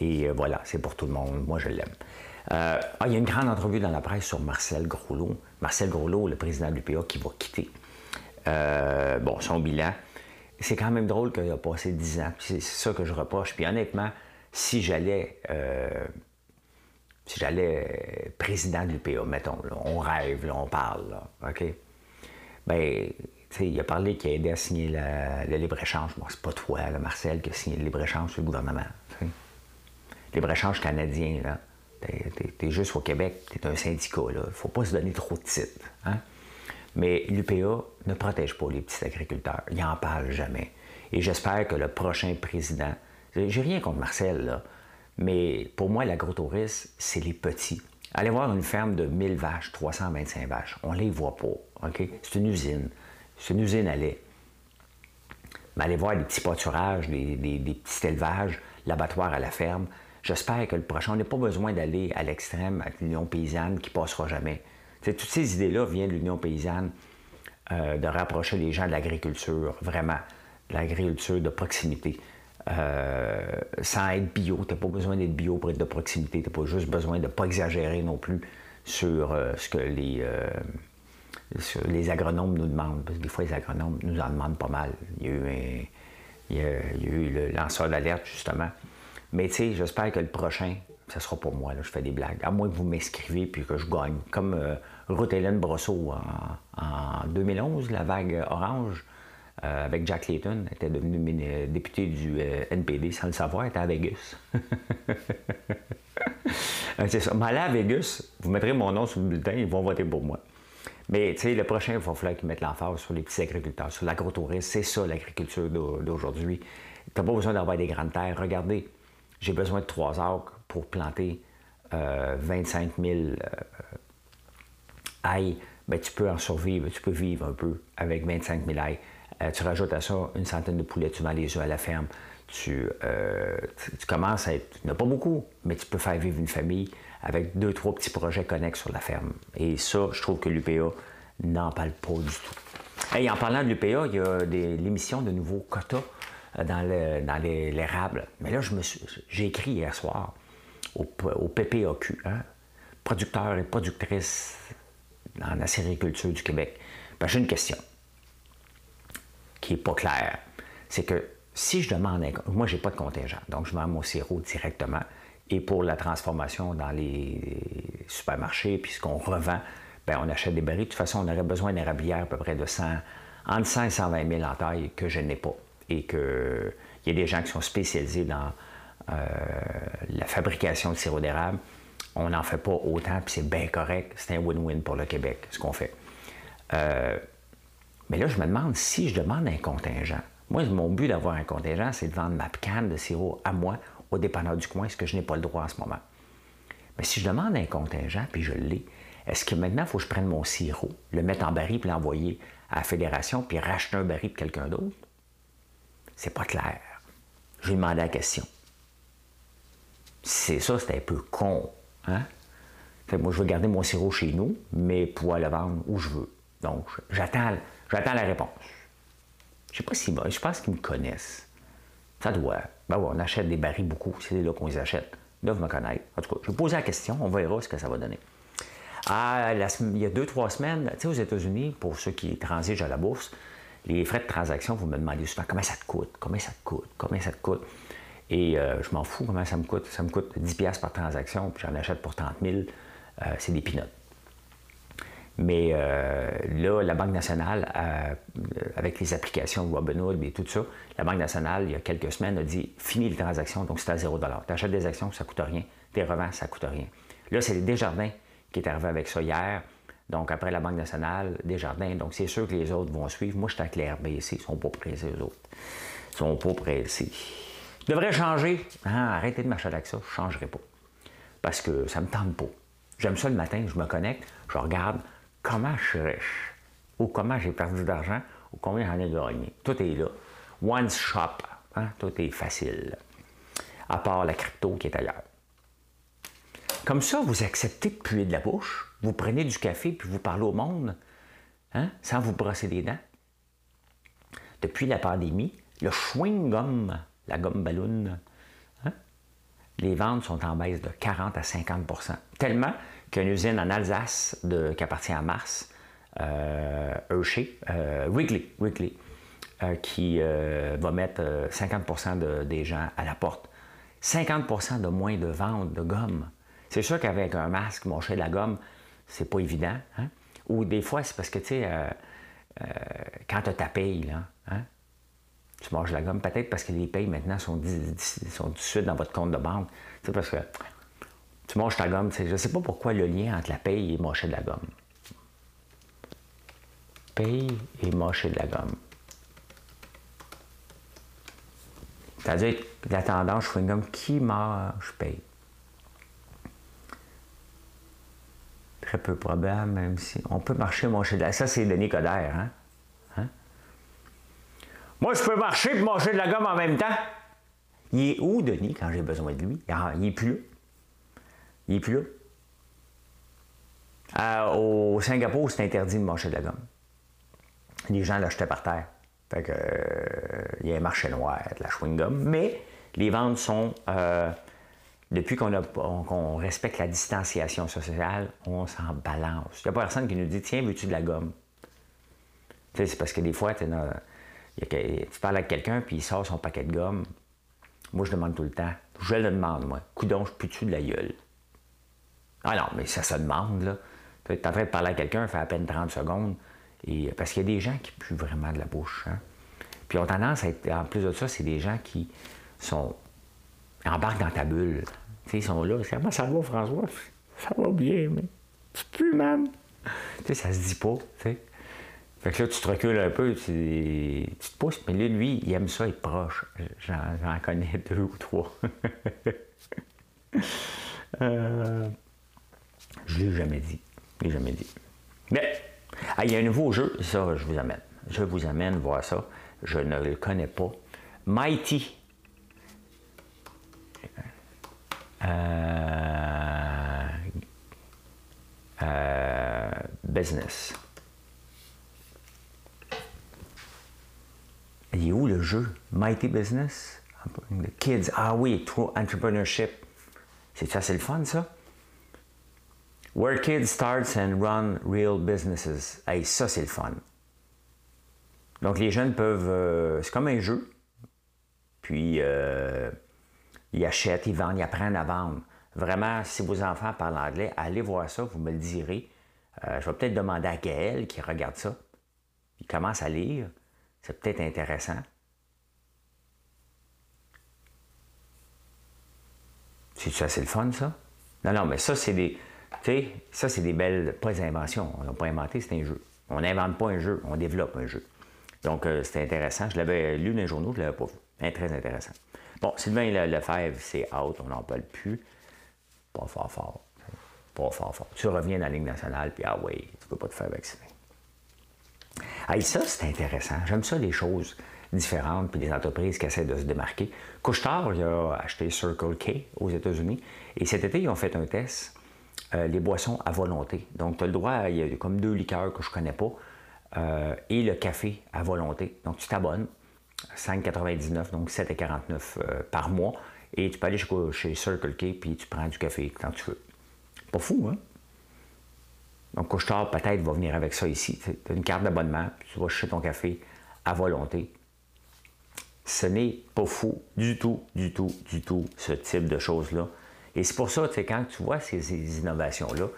[0.00, 1.46] Et euh, voilà, c'est pour tout le monde.
[1.46, 1.88] Moi, je l'aime.
[2.52, 5.36] Euh, ah, il y a une grande entrevue dans la presse sur Marcel Groslot.
[5.60, 7.70] Marcel Groslot, le président de l'UPA, qui va quitter.
[8.46, 9.92] Euh, bon, son bilan.
[10.60, 12.32] C'est quand même drôle qu'il a passé 10 ans.
[12.38, 13.54] C'est ça que je reproche.
[13.54, 14.10] Puis honnêtement,
[14.52, 15.38] si j'allais
[17.26, 21.64] si j'allais président de l'UPA, mettons, on rêve, on parle, OK?
[22.66, 23.10] Ben,
[23.60, 26.12] il a parlé qu'il a aidé à signer le libre-échange.
[26.16, 28.86] Bon, c'est pas toi, Marcel, qui a signé le libre-échange, c'est le gouvernement.
[30.34, 31.58] Libre-échange canadien, là.
[32.58, 34.42] T'es, juste au Québec, t'es un syndicat, là.
[34.52, 35.84] Faut pas se donner trop de titres.
[36.04, 36.18] Hein?
[36.94, 39.62] Mais l'UPA ne protège pas les petits agriculteurs.
[39.70, 40.72] Il n'en parle jamais.
[41.12, 42.94] Et j'espère que le prochain président.
[43.34, 44.62] J'ai rien contre Marcel, là.
[45.18, 47.80] Mais pour moi, l'agrotourisme, c'est les petits.
[48.14, 50.76] Allez voir une ferme de 1000 vaches, 325 vaches.
[50.82, 51.90] On ne les voit pas.
[52.22, 52.88] C'est une usine.
[53.38, 54.18] C'est une usine à lait.
[55.76, 59.86] Mais allez voir des petits pâturages, des, petits élevages, l'abattoir à la ferme.
[60.22, 63.90] J'espère que le prochain, on n'a pas besoin d'aller à l'extrême avec l'Union paysanne qui
[63.90, 64.62] passera jamais.
[65.02, 66.90] toutes ces idées-là viennent de l'Union paysanne
[67.72, 70.18] euh, de rapprocher les gens de l'agriculture, vraiment,
[70.70, 72.18] l'agriculture de proximité.
[72.68, 74.64] Euh, sans être bio.
[74.66, 76.42] Tu n'as pas besoin d'être bio pour être de proximité.
[76.42, 78.40] Tu n'as pas juste besoin de ne pas exagérer non plus
[78.84, 80.48] sur euh, ce que les, euh,
[81.86, 83.04] les agronomes nous demandent.
[83.04, 84.90] Parce que des fois, les agronomes nous en demandent pas mal.
[85.20, 85.88] Il y a eu,
[86.50, 88.70] il y a, eu le lanceur d'alerte, justement.
[89.32, 90.74] Mais tu sais, j'espère que le prochain,
[91.06, 91.72] ce sera pour moi.
[91.80, 92.38] Je fais des blagues.
[92.42, 94.16] À moins que vous m'escrivez puis que je gagne.
[94.32, 94.60] Comme
[95.08, 99.04] Ruth Hélène Brosseau en, en 2011, la vague orange.
[99.64, 103.78] Euh, avec Jack Layton, était devenu euh, député du euh, NPD sans le savoir, était
[103.78, 104.36] à Vegas.
[107.08, 107.32] c'est ça.
[107.32, 110.40] Mais à Vegas, vous mettrez mon nom sur le bulletin, ils vont voter pour moi.
[111.08, 113.90] Mais tu sais, le prochain, il va falloir qu'ils mettent l'emphase sur les petits agriculteurs,
[113.90, 114.60] sur l'agrotourisme.
[114.60, 116.58] C'est ça l'agriculture d'aujourd'hui.
[116.58, 116.66] Tu
[117.16, 118.36] n'as pas besoin d'avoir des grandes terres.
[118.38, 118.86] Regardez,
[119.40, 121.40] j'ai besoin de trois acres pour planter
[121.92, 123.20] 25 000
[125.22, 125.56] ail.
[125.88, 128.98] Ben, tu peux en survivre, tu peux vivre un peu avec 25 000 ail.
[129.42, 131.78] Euh, tu rajoutes à ça une centaine de poulets, tu vends les œufs à la
[131.78, 132.06] ferme.
[132.48, 133.56] Tu, euh,
[134.06, 134.78] commences à être.
[134.84, 136.90] Il en pas beaucoup, mais tu peux faire vivre une famille
[137.22, 139.32] avec deux, trois petits projets connexes sur la ferme.
[139.56, 140.94] Et ça, je trouve que l'UPA
[141.42, 143.16] n'en parle pas du tout.
[143.18, 146.02] Et en parlant de l'UPA, il y a l'émission de nouveaux quotas
[146.58, 148.26] euh, dans, l'érable.
[148.40, 148.60] Mais là,
[149.28, 150.34] j'ai écrit hier soir
[150.94, 152.42] au, PPAQ, hein,
[153.04, 154.56] producteurs et productrices
[155.36, 156.78] dans la sériculture du Québec.
[157.20, 157.76] Ben, j'ai une question
[159.60, 160.38] qui n'est pas clair,
[160.88, 161.24] c'est que
[161.56, 162.22] si je demande.
[162.46, 165.00] Moi, je n'ai pas de contingent, donc je vends mon sirop directement.
[165.48, 167.40] Et pour la transformation dans les
[168.08, 169.60] supermarchés, puis ce qu'on revend,
[170.06, 170.80] bien, on achète des barils.
[170.80, 172.84] De toute façon, on aurait besoin d'érablières à peu près de 100,
[173.46, 175.54] entre 100 et 120 000 en taille que je n'ai pas.
[175.88, 176.72] Et qu'il
[177.06, 178.52] y a des gens qui sont spécialisés dans
[179.10, 179.14] euh,
[180.10, 181.58] la fabrication de sirop d'érable.
[182.16, 184.12] On n'en fait pas autant, puis c'est bien correct.
[184.16, 185.94] C'est un win-win pour le Québec, ce qu'on fait.
[186.74, 187.16] Euh,
[188.08, 190.20] mais là, je me demande si je demande un contingent.
[190.50, 193.78] Moi, mon but d'avoir un contingent, c'est de vendre ma canne de sirop à moi,
[194.10, 195.98] au dépanneur du coin, ce que je n'ai pas le droit en ce moment.
[196.96, 198.84] Mais si je demande un contingent, puis je l'ai,
[199.26, 201.90] est-ce que maintenant, il faut que je prenne mon sirop, le mettre en baril, puis
[201.90, 202.38] l'envoyer
[202.70, 204.96] à la fédération, puis racheter un baril pour quelqu'un d'autre?
[206.14, 206.80] C'est pas clair.
[207.60, 208.44] Je lui demandé la question.
[210.22, 211.70] C'est ça, c'est un peu con.
[212.06, 212.22] Hein?
[213.12, 216.30] moi, je veux garder mon sirop chez nous, mais pouvoir le vendre où je veux.
[216.62, 217.56] Donc, j'attends
[217.90, 218.48] J'attends la réponse.
[219.72, 221.46] Je sais pas si je pense qu'ils me connaissent.
[222.20, 222.62] Ça doit.
[222.88, 225.16] Ben ouais, on achète des barils beaucoup, c'est là qu'on les achète.
[225.42, 226.04] Ils doivent me connaître.
[226.16, 228.18] En tout cas, je vais poser la question, on verra ce que ça va donner.
[229.08, 232.84] Ah, il y a deux, trois semaines, tu sais, aux États-Unis, pour ceux qui transigent
[232.84, 233.30] à la bourse,
[233.86, 236.64] les frais de transaction, vous me demandez souvent comment ça te coûte, combien ça te
[236.64, 237.62] coûte, combien ça te coûte?
[238.30, 239.86] Et euh, je m'en fous comment ça me coûte?
[239.86, 242.56] Ça me coûte 10$ par transaction, puis j'en achète pour 30 000.
[242.56, 243.95] Euh, c'est des pinottes.
[245.38, 248.14] Mais euh, là, la Banque nationale, euh,
[248.76, 250.64] avec les applications Robinhood et tout ça,
[250.96, 253.90] la Banque nationale, il y a quelques semaines, a dit fini les transactions, donc c'est
[253.90, 255.62] à 0 Tu achètes des actions, ça ne coûte rien.
[255.92, 256.86] Tu revends, ça ne coûte rien.
[257.30, 258.10] Là, c'est Desjardins
[258.50, 259.62] qui est arrivé avec ça hier.
[260.08, 261.94] Donc, après la Banque nationale, Desjardins.
[261.96, 263.36] Donc, c'est sûr que les autres vont suivre.
[263.36, 264.36] Moi, je suis avec les RBC.
[264.36, 265.36] Ils ne sont pas pressés, eux autres.
[265.52, 267.10] Ils ne sont pas pressés.
[267.86, 268.64] Je devrais changer.
[268.84, 269.98] Ah, arrêtez de marcher avec ça.
[269.98, 270.60] Je ne changerai pas.
[271.42, 272.46] Parce que ça ne me tente pas.
[272.98, 275.00] J'aime ça le matin, je me connecte, je regarde
[275.46, 276.54] comment je suis riche,
[276.98, 278.20] ou comment j'ai perdu d'argent,
[278.52, 279.52] ou combien j'en ai gagné.
[279.62, 280.08] Tout est là.
[280.60, 281.38] One shop,
[281.76, 281.90] hein?
[281.98, 282.96] tout est facile.
[283.88, 285.22] À part la crypto qui est ailleurs.
[286.84, 290.18] Comme ça, vous acceptez de puer de la bouche, vous prenez du café puis vous
[290.18, 290.96] parlez au monde,
[291.74, 292.98] hein, sans vous brosser les dents.
[294.62, 298.18] Depuis la pandémie, le chewing-gum, la gomme ballon,
[298.84, 298.92] hein,
[299.78, 302.72] les ventes sont en baisse de 40 à 50% Tellement
[303.16, 305.70] qu'une usine en Alsace de, qui appartient à Mars,
[306.20, 308.44] euh, Hershey, euh, Wrigley,
[309.62, 313.48] euh, qui euh, va mettre 50% des gens à la porte.
[314.02, 316.28] 50% de moins de ventes de gomme.
[316.68, 318.58] C'est sûr qu'avec un masque, manger de la gomme,
[319.06, 319.76] c'est pas évident.
[319.98, 320.08] Hein?
[320.48, 321.70] Ou des fois, c'est parce que, tu sais,
[323.28, 324.12] quand tu as ta paye,
[324.46, 324.62] hein,
[325.60, 327.60] tu manges la gomme, peut-être parce que les payes maintenant sont,
[327.96, 329.68] sont suite dans votre compte de banque.
[330.02, 330.36] C'est parce que
[331.46, 332.10] tu manges ta gomme.
[332.12, 334.66] Je ne sais pas pourquoi le lien entre la paye et manger de la gomme.
[337.14, 338.74] Paye et manger de la gomme.
[342.18, 342.56] C'est-à-dire
[342.90, 345.20] la tendance gomme qui mange paye.
[348.80, 352.48] Très peu probable, même si on peut marcher, manger de la Ça, c'est Denis Coderre.
[353.16, 353.28] Hein?
[355.00, 356.96] Moi, je peux marcher et manger de la gomme en même temps.
[357.92, 359.62] Il est où, Denis, quand j'ai besoin de lui?
[359.68, 360.44] Il n'est plus.
[361.68, 362.04] Il n'est plus
[364.14, 364.52] là.
[364.54, 366.66] au Singapour, c'est interdit de manger de la gomme.
[367.90, 368.86] Les gens l'achetaient par terre.
[369.30, 372.10] Fait que, euh, il y a un marché noir de la chewing-gum.
[372.10, 372.60] Mais
[372.94, 373.74] les ventes sont.
[373.88, 374.30] Euh,
[375.12, 379.62] depuis qu'on respecte la distanciation sociale, on s'en balance.
[379.64, 381.32] Il n'y a personne qui nous dit Tiens, veux-tu de la gomme?
[382.74, 383.64] C'est parce que des fois, tu
[385.20, 387.04] parles avec quelqu'un, puis il sort son paquet de gomme.
[387.92, 388.72] Moi, je demande tout le temps.
[389.00, 389.80] Je le demande, moi.
[389.94, 391.14] Coudon, je pue-tu de la gueule?
[392.48, 393.76] Ah non, mais ça se demande, là.
[394.24, 396.36] Tu es en train de parler à quelqu'un, fait à peine 30 secondes.
[396.86, 399.04] Et, parce qu'il y a des gens qui puent vraiment de la bouche.
[399.08, 399.18] Hein.
[399.88, 402.08] Puis ont tendance à être, en plus de ça, c'est des gens qui
[402.58, 402.94] sont
[403.84, 404.84] embarquent dans ta bulle.
[405.24, 405.78] Tu sais, ils sont là.
[405.90, 406.84] Comment ça va, François?
[407.38, 408.24] Ça va bien, mais
[408.72, 409.48] tu pues, man.
[410.18, 411.38] Tu sais, ça se dit pas, tu sais.
[412.20, 415.52] Fait que là, tu te recules un peu, tu, te pousses, mais là, lui, il
[415.52, 416.44] aime ça être proche.
[416.78, 418.52] J'en connais deux ou trois.
[421.20, 421.88] euh,
[423.06, 423.80] je l'ai jamais dit.
[424.20, 424.66] Je l'ai jamais dit.
[425.30, 425.60] Mais,
[426.16, 427.80] ah, il y a un nouveau jeu, ça, je vous amène.
[428.10, 429.26] Je vous amène voir ça.
[429.62, 430.70] Je ne le connais pas.
[431.26, 431.96] Mighty.
[435.24, 437.08] Euh,
[438.82, 439.70] euh,
[440.04, 440.74] business.
[444.92, 445.66] Il est où le jeu?
[445.92, 447.02] Mighty Business?
[447.50, 448.10] The Kids.
[448.14, 449.70] Ah oui, True Entrepreneurship.
[450.54, 451.55] C'est ça, c'est le fun, ça?
[453.16, 456.02] Where kids starts and run real businesses.
[456.06, 456.92] Hey, ça, c'est le fun.
[458.60, 459.48] Donc, les jeunes peuvent.
[459.48, 460.70] Euh, c'est comme un jeu.
[461.80, 462.90] Puis, euh,
[463.72, 465.40] ils achètent, ils vendent, ils apprennent à vendre.
[465.74, 469.08] Vraiment, si vos enfants parlent anglais, allez voir ça, vous me le direz.
[469.64, 471.74] Euh, je vais peut-être demander à Gaël qui regarde ça.
[472.60, 473.48] Il commence à lire.
[474.02, 475.00] C'est peut-être intéressant.
[479.94, 480.92] C'est ça, c'est le fun, ça?
[481.44, 482.38] Non, non, mais ça, c'est des.
[482.82, 484.14] Tu sais, ça, c'est des belles.
[484.20, 484.92] Pas inventions.
[485.00, 486.00] On n'a pas inventé, c'est un jeu.
[486.28, 488.04] On n'invente pas un jeu, on développe un jeu.
[488.64, 489.70] Donc, euh, c'était intéressant.
[489.70, 491.52] Je l'avais lu dans les journaux, je ne l'avais pas vu.
[491.52, 492.12] très intéressant.
[492.60, 495.20] Bon, Sylvain Lefebvre, c'est out, on n'en parle plus.
[496.12, 496.80] Pas fort, fort.
[497.54, 498.08] Pas fort, fort.
[498.14, 500.86] Tu reviens dans la Ligue nationale, puis ah oui, tu peux pas te faire vacciner.
[502.60, 503.56] Ça, c'est intéressant.
[503.66, 504.56] J'aime ça, les choses
[504.92, 507.10] différentes, puis des entreprises qui essaient de se démarquer.
[507.42, 510.22] Couchetard, il a acheté Circle K aux États-Unis,
[510.56, 511.95] et cet été, ils ont fait un test,
[512.54, 513.86] euh, les boissons à volonté.
[513.96, 516.32] Donc, tu as le droit, il y a comme deux liqueurs que je connais pas,
[516.96, 519.00] euh, et le café à volonté.
[519.04, 519.66] Donc, tu t'abonnes,
[520.36, 523.14] 5,99, donc 7,49 euh, par mois,
[523.54, 523.98] et tu peux aller
[524.32, 526.60] chez, Circle K, puis tu prends du café quand tu veux.
[527.32, 527.76] Pas fou, hein?
[529.34, 531.18] Donc, Couchetard, peut-être, va venir avec ça ici.
[531.18, 533.40] Tu as une carte d'abonnement, tu vas chercher ton café
[533.84, 534.50] à volonté.
[535.84, 539.88] Ce n'est pas fou du tout, du tout, du tout, ce type de choses-là.
[540.36, 542.88] Et c'est pour ça, quand tu vois ces, innovations-là,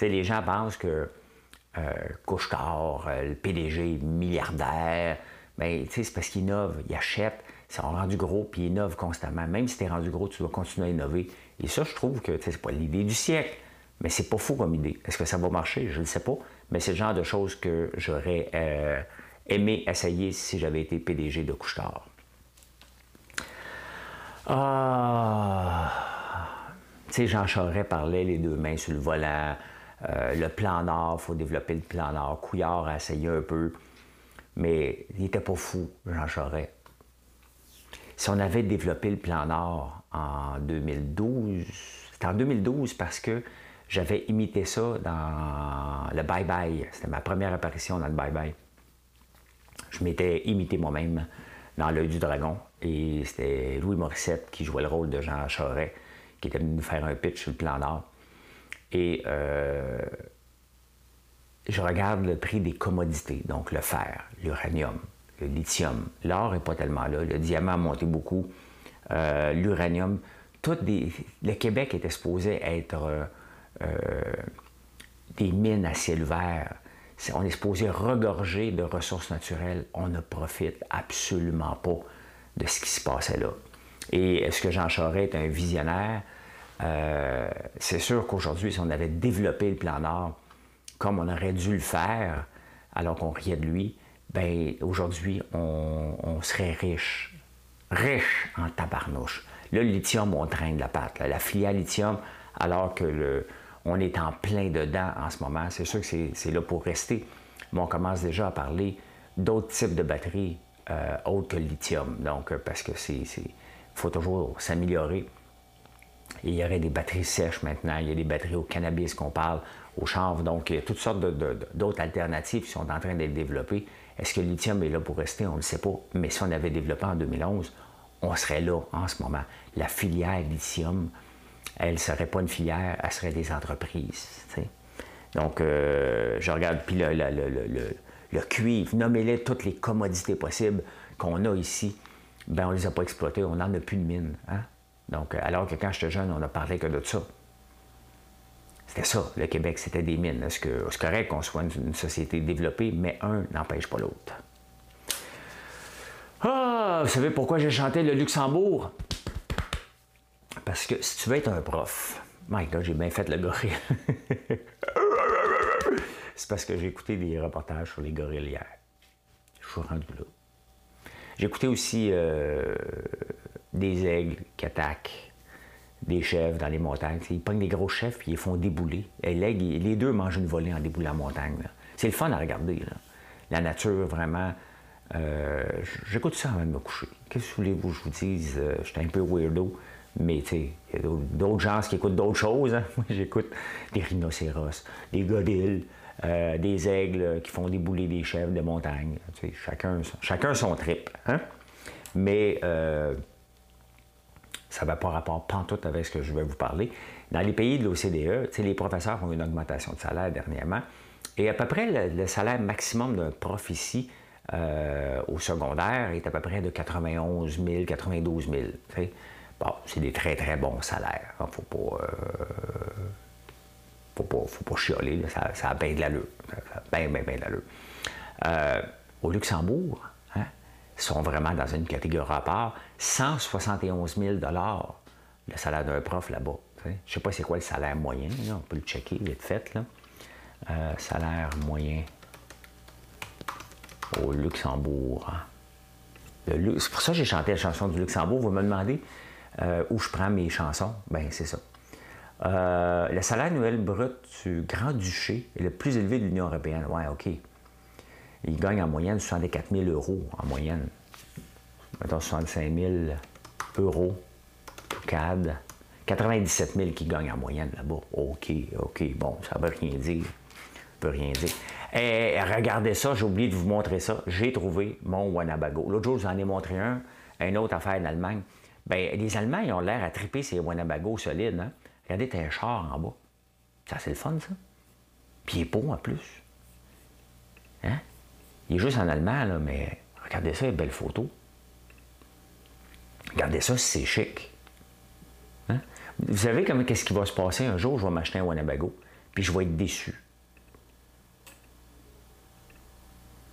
[0.00, 1.08] les gens pensent que euh,
[1.76, 5.18] euh, le PDG milliardaire,
[5.58, 9.46] ben, c'est parce qu'il innove, il achète, ils sont rendus gros, puis ils innovent constamment.
[9.48, 11.28] Même si tu es rendu gros, tu dois continuer à innover.
[11.60, 13.54] Et ça, je trouve que c'est pas l'idée du siècle.
[14.00, 14.98] Mais c'est pas fou comme idée.
[15.04, 15.88] Est-ce que ça va marcher?
[15.88, 16.36] Je ne sais pas.
[16.70, 19.00] Mais c'est le genre de choses que j'aurais euh,
[19.48, 22.06] aimé essayer si j'avais été PDG de Couchetard.
[24.46, 26.13] Ah!
[27.14, 29.54] Sais, Jean Charest parlait les deux mains sur le volant.
[30.08, 32.40] Euh, le plan Nord, il faut développer le plan Nord.
[32.40, 33.72] Couillard a essayé un peu.
[34.56, 36.72] Mais il n'était pas fou, Jean Charest.
[38.16, 41.64] Si on avait développé le plan Nord en 2012,
[42.10, 43.44] C'était en 2012 parce que
[43.88, 46.88] j'avais imité ça dans le Bye Bye.
[46.90, 48.54] C'était ma première apparition dans le Bye Bye.
[49.90, 51.28] Je m'étais imité moi-même
[51.78, 52.58] dans L'œil du dragon.
[52.82, 55.92] Et c'était Louis Morissette qui jouait le rôle de Jean Charest,
[56.44, 58.04] qui était venu nous faire un pitch sur le plan d'art.
[58.92, 59.98] Et euh,
[61.66, 64.98] je regarde le prix des commodités, donc le fer, l'uranium,
[65.40, 66.08] le lithium.
[66.22, 67.24] L'or n'est pas tellement là.
[67.24, 68.46] Le diamant a monté beaucoup.
[69.10, 70.20] Euh, l'uranium.
[70.66, 73.28] Le Québec était supposé être
[73.82, 74.32] euh,
[75.36, 76.74] des mines à ciel ouvert.
[77.34, 79.86] On est supposé regorger de ressources naturelles.
[79.94, 82.00] On ne profite absolument pas
[82.56, 83.50] de ce qui se passait là.
[84.12, 86.22] Et est-ce que Jean Charest est un visionnaire?
[86.82, 87.48] Euh,
[87.78, 90.38] c'est sûr qu'aujourd'hui, si on avait développé le plan Nord
[90.98, 92.46] comme on aurait dû le faire,
[92.94, 93.96] alors qu'on riait de lui,
[94.32, 97.34] ben aujourd'hui, on, serait riche.
[97.90, 99.44] Riche en tabarnouche.
[99.72, 101.20] le lithium, on traîne la patte.
[101.20, 102.18] La filière lithium,
[102.58, 103.46] alors que le,
[103.84, 105.66] on est en plein dedans en ce moment.
[105.70, 107.26] C'est sûr que c'est là pour rester.
[107.72, 108.96] Mais on commence déjà à parler
[109.36, 110.58] d'autres types de batteries
[110.90, 112.16] euh, autres que le lithium.
[112.20, 113.24] Donc, euh, parce que c'est.
[113.94, 115.26] faut toujours s'améliorer.
[116.46, 119.30] Il y aurait des batteries sèches maintenant, il y a des batteries au cannabis qu'on
[119.30, 119.60] parle,
[120.00, 120.42] au chanvre.
[120.42, 121.24] Donc, il y a toutes sortes
[121.74, 123.86] d'autres alternatives qui sont en train d'être développées.
[124.18, 125.46] Est-ce que le lithium est là pour rester?
[125.46, 125.98] On ne le sait pas.
[126.12, 127.72] Mais si on avait développé en 2011,
[128.20, 129.42] on serait là en ce moment.
[129.76, 131.08] La filière lithium,
[131.78, 134.44] elle ne serait pas une filière, elle serait des entreprises.
[135.34, 140.82] Donc, euh, je regarde, puis le, cuivre, nommez-les toutes les commodités possibles
[141.18, 141.96] qu'on a ici,
[142.46, 144.36] ben on ne les a pas exploitées, on n'en a plus de mines.
[144.48, 144.60] Hein?
[145.08, 147.22] Donc, alors que quand j'étais jeune, on a parlé que de ça.
[148.86, 150.42] C'était ça, le Québec, c'était des mines.
[150.42, 154.34] Est-ce que c'est correct qu'on soit une, société développée, mais un n'empêche pas l'autre?
[156.40, 158.92] Ah, vous savez pourquoi j'ai chanté le Luxembourg?
[160.64, 163.72] Parce que si tu veux être un prof, my God, j'ai bien fait le gorille.
[166.36, 168.66] c'est parce que j'ai écouté des reportages sur les gorilles hier.
[169.60, 170.24] Je suis rendu là.
[171.38, 172.74] J'ai écouté aussi euh,
[173.74, 175.32] des aigles qui attaquent
[176.06, 177.20] des chèvres dans les montagnes.
[177.30, 179.06] ils prennent des gros chefs et ils font débouler.
[179.22, 181.56] Et les deux mangent une volée en déboulant la montagne.
[181.96, 182.80] C'est le fun à regarder.
[183.50, 184.52] La nature, vraiment.
[185.14, 185.62] Euh,
[186.06, 187.06] j'écoute ça avant de me coucher.
[187.28, 188.54] Qu'est-ce que voulez-vous que je vous dise?
[188.58, 189.78] Euh, j'étais un peu weirdo.
[190.18, 192.74] Mais tu il y a d'autres gens qui écoutent d'autres choses.
[192.74, 192.84] Hein.
[192.96, 193.46] Moi, j'écoute
[193.92, 195.84] des rhinocéros, des godilles,
[196.24, 199.18] euh, des aigles qui font débouler des chèvres de montagne.
[199.52, 201.10] Chacun, son trip.
[201.26, 201.40] Hein?
[202.14, 202.60] Mais
[204.74, 206.90] ça va pas rapport pantoute avec ce que je vais vous parler.
[207.30, 210.80] Dans les pays de l'OCDE, les professeurs ont une augmentation de salaire dernièrement.
[211.38, 214.10] Et à peu près le, salaire maximum d'un prof ici
[214.52, 218.62] euh, au secondaire est à peu près de 91 000, 92 000
[219.86, 221.34] c'est des très, très bons salaires.
[221.40, 222.04] Il ne faut pas.
[222.04, 222.44] Euh,
[224.16, 226.26] faut pas, chialer, Ça, a bien de l'allure.
[226.92, 227.62] De l'allure.
[228.46, 228.82] Euh,
[229.22, 230.08] au Luxembourg, hein,
[230.96, 232.74] sont vraiment dans une catégorie à part.
[232.98, 236.56] 171 000 le salaire d'un prof là-bas.
[236.84, 239.72] Je ne sais pas c'est quoi le salaire moyen, on peut le checker vite fait.
[240.70, 242.02] Euh, salaire moyen
[244.22, 245.26] au Luxembourg.
[245.32, 245.40] Hein.
[246.46, 248.40] C'est pour ça que j'ai chanté la chanson du Luxembourg.
[248.40, 249.00] Vous me demandez,
[249.62, 251.58] euh, où je prends mes chansons, ben c'est ça.
[252.44, 254.12] Euh, le salaire annuel brut
[254.44, 256.84] du Grand-Duché est le plus élevé de l'Union européenne.
[256.88, 257.28] Ouais, OK.
[258.46, 260.88] Il gagne en moyenne 64 000 euros en moyenne.
[262.00, 262.92] Mettons 65 000
[263.78, 264.16] euros
[264.88, 265.56] tout CAD.
[266.06, 268.00] 97 000 qui gagnent en moyenne là-bas.
[268.12, 270.24] OK, OK, bon, ça ne veut rien dire.
[271.00, 271.50] Ça veut rien dire.
[271.94, 274.22] Et regardez ça, j'ai oublié de vous montrer ça.
[274.26, 275.88] J'ai trouvé mon Wanabago.
[275.88, 277.00] L'autre jour, je vous en ai montré un,
[277.40, 278.42] une autre affaire d'Allemagne.
[278.86, 281.58] Bien, les Allemands, ils ont l'air à triper ces Wanabago solides.
[281.58, 281.72] Hein?
[282.04, 283.14] Regardez, t'as un char en bas.
[283.88, 284.48] Ça, c'est le fun, ça.
[285.46, 286.42] Puis il est beau en plus.
[287.82, 287.98] Hein?
[288.68, 291.30] Il est juste en allemand, là, mais regardez ça, belle photo.
[293.32, 294.50] Regardez ça, c'est chic.
[295.68, 295.80] Hein?
[296.18, 297.98] Vous savez comment qu'est-ce qui va se passer un jour?
[297.98, 298.94] Je vais m'acheter un Wanabago,
[299.34, 300.14] puis je vais être déçu.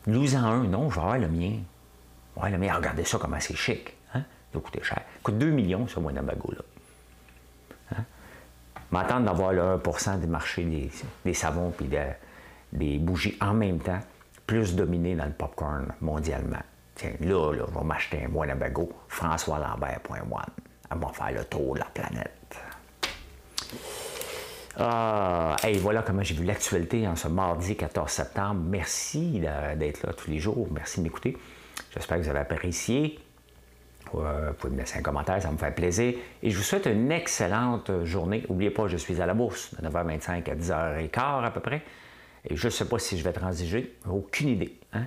[0.07, 1.59] Nous en un, non, je vais avoir le mien.
[2.35, 3.95] Ouais, le mien, regardez ça, comment c'est chic
[4.53, 5.01] ça coûter cher.
[5.23, 6.61] Coûte 2 millions, ce Winnebago-là.
[7.95, 8.03] Hein?
[8.91, 10.91] M'attendre d'avoir le 1% du marché
[11.23, 11.87] des, savons et
[12.73, 13.99] des bougies en même temps,
[14.51, 16.61] plus dominé dans le popcorn mondialement.
[16.95, 20.41] Tiens, là, là, je vais m'acheter un Winnebago, François Lambert.one.
[20.91, 22.57] Elle va faire le tour de la planète.
[24.77, 28.59] Ah, hey, voilà comment j'ai vu l'actualité en ce mardi 14 septembre.
[28.67, 30.67] Merci d'être là tous les jours.
[30.69, 31.37] Merci de m'écouter.
[31.93, 33.19] J'espère que vous avez apprécié.
[34.15, 36.15] Euh, vous pouvez me laisser un commentaire, ça me fait plaisir.
[36.43, 38.43] Et je vous souhaite une excellente journée.
[38.49, 41.83] N'oubliez pas, je suis à la bourse de 9h25 à 10h15 à peu près.
[42.49, 44.79] Et je ne sais pas si je vais transiger, aucune idée.
[44.93, 45.05] Hein.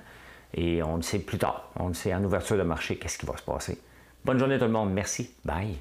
[0.54, 1.70] Et on le sait plus tard.
[1.76, 3.78] On le sait en ouverture de marché, qu'est-ce qui va se passer.
[4.24, 4.92] Bonne journée tout le monde.
[4.92, 5.30] Merci.
[5.44, 5.76] Bye.